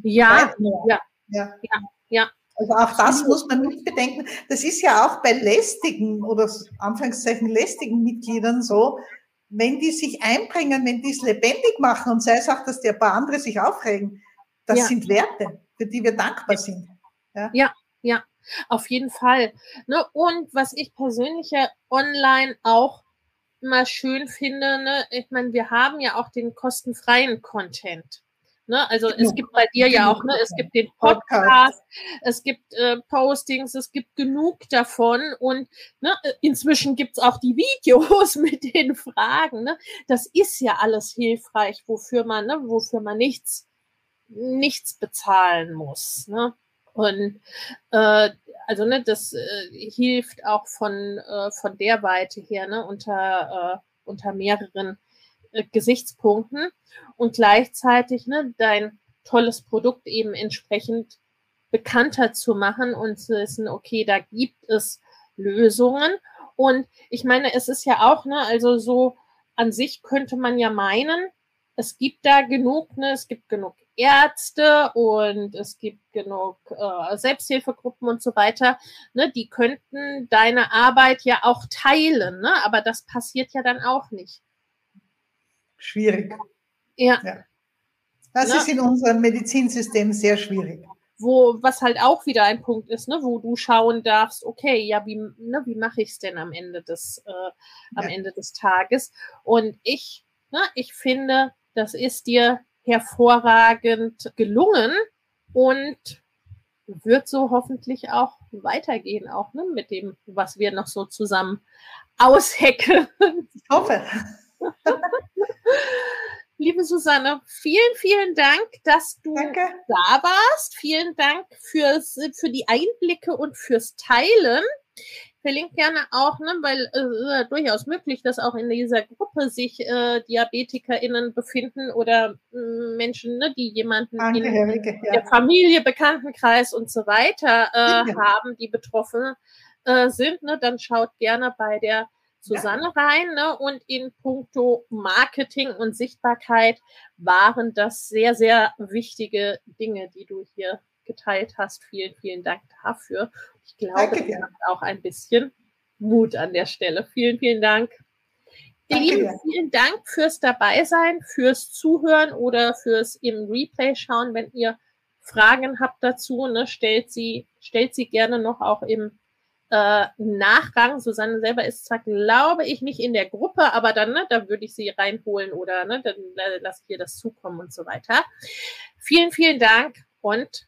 Ja, 0.04 0.54
ja, 0.60 1.00
ja, 1.28 1.54
ja, 1.62 1.80
ja. 2.10 2.30
Also 2.58 2.74
auch 2.74 2.96
das 2.96 3.24
muss 3.28 3.48
man 3.48 3.62
nicht 3.62 3.84
bedenken. 3.84 4.28
Das 4.48 4.64
ist 4.64 4.82
ja 4.82 5.06
auch 5.06 5.22
bei 5.22 5.34
lästigen 5.34 6.24
oder 6.24 6.50
Anführungszeichen 6.80 7.50
lästigen 7.50 8.04
Mitgliedern 8.04 8.62
so, 8.62 9.00
wenn 9.50 9.80
die 9.80 9.92
sich 9.92 10.22
einbringen, 10.22 10.86
wenn 10.86 11.02
die 11.02 11.12
es 11.12 11.22
lebendig 11.22 11.80
machen 11.80 12.14
und 12.14 12.24
sei 12.24 12.38
es 12.38 12.50
auch, 12.50 12.64
dass 12.66 12.82
die 12.82 12.90
ein 12.90 13.00
paar 13.00 13.14
andere 13.14 13.40
sich 13.40 13.60
aufregen, 13.60 14.22
das 14.66 14.80
ja. 14.80 14.86
sind 14.86 15.08
Werte, 15.10 15.60
für 15.78 15.86
die 15.86 16.04
wir 16.04 16.16
dankbar 16.16 16.58
sind. 16.58 16.88
Ja, 17.36 17.50
ja, 17.54 17.74
ja 18.02 18.24
auf 18.70 18.90
jeden 18.90 19.10
Fall. 19.10 19.54
Ne? 19.88 20.06
Und 20.14 20.54
was 20.54 20.74
ich 20.74 20.94
persönlich 20.96 21.52
ja 21.52 21.70
online 21.90 22.58
auch 22.64 23.04
immer 23.62 23.86
schön 23.86 24.28
finde, 24.28 24.84
ne? 24.84 25.06
ich 25.10 25.32
meine, 25.32 25.54
wir 25.54 25.70
haben 25.72 26.00
ja 26.00 26.16
auch 26.16 26.30
den 26.30 26.54
kostenfreien 26.54 27.42
Content. 27.42 28.22
Ne? 28.68 28.90
Also 28.90 29.10
es 29.10 29.36
gibt 29.36 29.52
bei 29.52 29.66
dir 29.76 29.88
ja 29.88 30.12
auch, 30.12 30.24
ne? 30.24 30.34
es 30.42 30.52
gibt 30.56 30.74
den 30.74 30.90
Podcast, 30.98 31.84
es 32.22 32.42
gibt 32.42 32.74
äh, 32.74 32.98
Postings, 33.10 33.76
es 33.76 33.92
gibt 33.92 34.16
genug 34.16 34.68
davon 34.70 35.22
und 35.40 35.70
ne, 36.02 36.16
inzwischen 36.42 36.96
gibt's 36.96 37.20
auch 37.20 37.40
die 37.40 37.56
Videos 37.56 38.36
mit 38.36 38.64
den 38.74 38.96
Fragen. 38.96 39.64
Ne? 39.64 39.78
Das 40.08 40.26
ist 40.34 40.60
ja 40.62 40.78
alles 40.80 41.14
hilfreich, 41.14 41.84
wofür 41.86 42.26
man, 42.26 42.48
ne, 42.48 42.60
wofür 42.64 43.02
man 43.02 43.18
nichts, 43.18 43.68
nichts 44.28 44.96
bezahlen 44.96 45.74
muss. 45.74 46.28
Ne? 46.28 46.56
Und 46.96 47.42
äh, 47.92 48.30
also 48.68 48.86
ne, 48.86 49.04
das 49.04 49.34
äh, 49.34 49.90
hilft 49.92 50.46
auch 50.46 50.66
von, 50.66 50.94
äh, 50.94 51.52
von 51.52 51.78
der 51.78 52.02
Weite 52.04 52.40
her, 52.40 52.68
ne, 52.68 52.86
unter, 52.86 53.82
äh, 53.84 53.90
unter 54.06 54.32
mehreren 54.34 54.98
äh, 55.52 55.66
Gesichtspunkten 55.74 56.70
und 57.18 57.36
gleichzeitig 57.36 58.28
ne, 58.28 58.54
dein 58.58 58.98
tolles 59.26 59.62
Produkt 59.62 60.08
eben 60.08 60.34
entsprechend 60.34 61.20
bekannter 61.70 62.32
zu 62.32 62.56
machen 62.56 62.94
und 62.94 63.18
zu 63.18 63.34
wissen, 63.34 63.68
okay, 63.68 64.06
da 64.06 64.20
gibt 64.20 64.64
es 64.70 65.02
Lösungen. 65.36 66.14
Und 66.56 66.88
ich 67.10 67.26
meine, 67.26 67.54
es 67.54 67.68
ist 67.68 67.84
ja 67.84 68.10
auch, 68.10 68.24
ne, 68.24 68.40
also 68.48 68.78
so 68.78 69.18
an 69.58 69.74
sich 69.74 70.02
könnte 70.02 70.38
man 70.38 70.58
ja 70.58 70.70
meinen, 70.70 71.30
es 71.76 71.98
gibt 71.98 72.26
da 72.26 72.42
genug, 72.44 72.96
ne, 72.96 73.12
es 73.12 73.28
gibt 73.28 73.50
genug 73.50 73.76
Ärzte 73.98 74.92
und 74.94 75.56
es 75.56 75.78
gibt 75.80 76.02
genug 76.12 76.58
äh, 76.70 77.18
Selbsthilfegruppen 77.18 78.08
und 78.08 78.22
so 78.22 78.36
weiter, 78.36 78.78
ne, 79.14 79.32
die 79.32 79.50
könnten 79.50 80.28
deine 80.30 80.72
Arbeit 80.72 81.24
ja 81.24 81.40
auch 81.44 81.66
teilen, 81.70 82.42
ne, 82.42 82.52
aber 82.66 82.82
das 82.82 83.04
passiert 83.04 83.52
ja 83.54 83.64
dann 83.64 83.80
auch 83.80 84.12
nicht 84.12 84.42
schwierig. 85.78 86.34
Ja. 86.96 87.22
ja. 87.24 87.44
Das 88.34 88.50
Na? 88.50 88.58
ist 88.58 88.68
in 88.68 88.80
unserem 88.80 89.22
Medizinsystem 89.22 90.12
sehr 90.12 90.38
schwierig. 90.38 90.86
Wo, 91.18 91.58
was 91.62 91.82
halt 91.82 91.98
auch 92.02 92.26
wieder 92.26 92.44
ein 92.44 92.62
Punkt 92.62 92.90
ist, 92.90 93.08
ne, 93.08 93.20
wo 93.22 93.40
du 93.40 93.56
schauen 93.56 94.04
darfst, 94.04 94.44
okay, 94.44 94.82
ja, 94.82 95.06
wie, 95.06 95.16
ne, 95.16 95.62
wie 95.66 95.76
mache 95.76 96.02
ich 96.02 96.10
es 96.10 96.20
denn 96.20 96.38
am 96.38 96.52
Ende 96.52 96.84
des, 96.84 97.24
äh, 97.26 97.32
am 97.96 98.10
ja. 98.10 98.16
Ende 98.16 98.34
des 98.34 98.52
Tages? 98.52 99.14
Und 99.44 99.80
ich, 99.84 100.26
ne, 100.52 100.60
ich 100.74 100.94
finde, 100.94 101.54
das 101.74 101.94
ist 101.94 102.28
dir 102.28 102.60
hervorragend 102.86 104.32
gelungen 104.36 104.92
und 105.54 106.24
wird 106.88 107.28
so 107.28 107.50
hoffentlich 107.50 108.10
auch 108.12 108.38
weitergehen, 108.52 109.28
auch 109.28 109.54
ne, 109.54 109.66
mit 109.74 109.90
dem, 109.92 110.16
was 110.26 110.60
wir 110.60 110.72
noch 110.72 110.88
so 110.88 111.06
zusammen 111.06 111.62
aushecken. 112.18 113.08
Ich 113.54 113.64
hoffe. 113.72 114.06
Liebe 116.58 116.86
Susanne, 116.86 117.42
vielen, 117.46 117.96
vielen 117.96 118.34
Dank, 118.34 118.70
dass 118.84 119.20
du 119.22 119.36
Danke. 119.36 119.60
da 119.88 120.24
warst. 120.24 120.76
Vielen 120.78 121.14
Dank 121.16 121.46
fürs, 121.60 122.18
für 122.40 122.50
die 122.50 122.66
Einblicke 122.68 123.36
und 123.36 123.58
fürs 123.58 123.96
Teilen. 123.98 124.64
Ich 125.46 125.52
verlinke 125.52 125.76
gerne 125.76 126.00
auch, 126.10 126.40
ne, 126.40 126.56
weil 126.64 126.90
äh, 126.94 127.42
äh, 127.42 127.48
durchaus 127.48 127.86
möglich, 127.86 128.24
dass 128.24 128.40
auch 128.40 128.56
in 128.56 128.68
dieser 128.68 129.04
Gruppe 129.04 129.52
sich 129.52 129.80
äh, 129.80 130.24
DiabetikerInnen 130.28 131.36
befinden 131.36 131.92
oder 131.92 132.40
äh, 132.52 132.96
Menschen, 132.98 133.38
ne, 133.38 133.54
die 133.56 133.70
jemanden 133.70 134.18
in 134.36 134.44
ja. 134.44 135.12
der 135.12 135.28
Familie, 135.28 135.82
Bekanntenkreis 135.82 136.74
und 136.74 136.90
so 136.90 137.02
weiter 137.06 137.70
äh, 137.76 138.10
ja. 138.10 138.16
haben, 138.18 138.58
die 138.58 138.70
betroffen 138.70 139.36
äh, 139.84 140.10
sind. 140.10 140.42
Ne, 140.42 140.58
dann 140.60 140.80
schaut 140.80 141.12
gerne 141.20 141.54
bei 141.56 141.78
der 141.78 142.10
Susanne 142.40 142.92
ja. 142.96 143.04
rein. 143.04 143.36
Ne? 143.36 143.56
Und 143.60 143.84
in 143.86 144.14
puncto 144.24 144.86
Marketing 144.90 145.70
und 145.70 145.96
Sichtbarkeit 145.96 146.80
waren 147.18 147.76
das 147.76 148.08
sehr, 148.08 148.34
sehr 148.34 148.74
wichtige 148.80 149.60
Dinge, 149.80 150.10
die 150.16 150.26
du 150.26 150.44
hier 150.56 150.80
geteilt 151.06 151.56
hast. 151.58 151.84
Vielen, 151.86 152.16
vielen 152.16 152.44
Dank 152.44 152.62
dafür. 152.84 153.32
Ich 153.66 153.78
glaube, 153.78 154.18
das 154.18 154.40
macht 154.40 154.54
auch 154.68 154.82
ein 154.82 155.02
bisschen 155.02 155.52
Mut 156.00 156.36
an 156.36 156.54
der 156.54 156.66
Stelle. 156.66 157.06
Vielen, 157.06 157.40
vielen 157.40 157.62
Dank. 157.62 157.92
Ihr 158.88 159.00
Lieben, 159.00 159.40
vielen 159.42 159.72
Dank 159.72 160.02
fürs 160.06 160.40
Dabeisein, 160.40 161.20
fürs 161.34 161.72
Zuhören 161.72 162.34
oder 162.34 162.76
fürs 162.76 163.16
im 163.16 163.50
Replay 163.50 163.96
schauen. 163.96 164.34
Wenn 164.36 164.52
ihr 164.54 164.78
Fragen 165.22 165.80
habt 165.80 166.04
dazu, 166.04 166.46
ne, 166.46 166.68
stellt 166.68 167.12
sie, 167.12 167.48
stellt 167.60 167.96
sie 167.96 168.08
gerne 168.08 168.38
noch 168.38 168.62
auch 168.62 168.84
im 168.84 169.18
äh, 169.72 170.06
Nachgang. 170.18 171.00
Susanne 171.00 171.40
selber 171.40 171.66
ist 171.66 171.86
zwar, 171.86 172.00
glaube 172.00 172.66
ich, 172.66 172.84
nicht 172.84 173.00
in 173.00 173.14
der 173.14 173.28
Gruppe, 173.28 173.74
aber 173.74 173.92
dann, 173.92 174.12
ne, 174.14 174.28
da 174.30 174.48
würde 174.48 174.66
ich 174.66 174.76
sie 174.76 174.90
reinholen 174.90 175.52
oder 175.52 175.86
ne, 175.86 176.02
dann 176.04 176.16
äh, 176.16 176.60
lasse 176.60 176.84
ich 176.86 176.92
ihr 176.92 177.00
das 177.00 177.18
zukommen 177.18 177.60
und 177.60 177.74
so 177.74 177.88
weiter. 177.88 178.24
Vielen, 179.00 179.32
vielen 179.32 179.60
Dank 179.60 179.98
und 180.22 180.68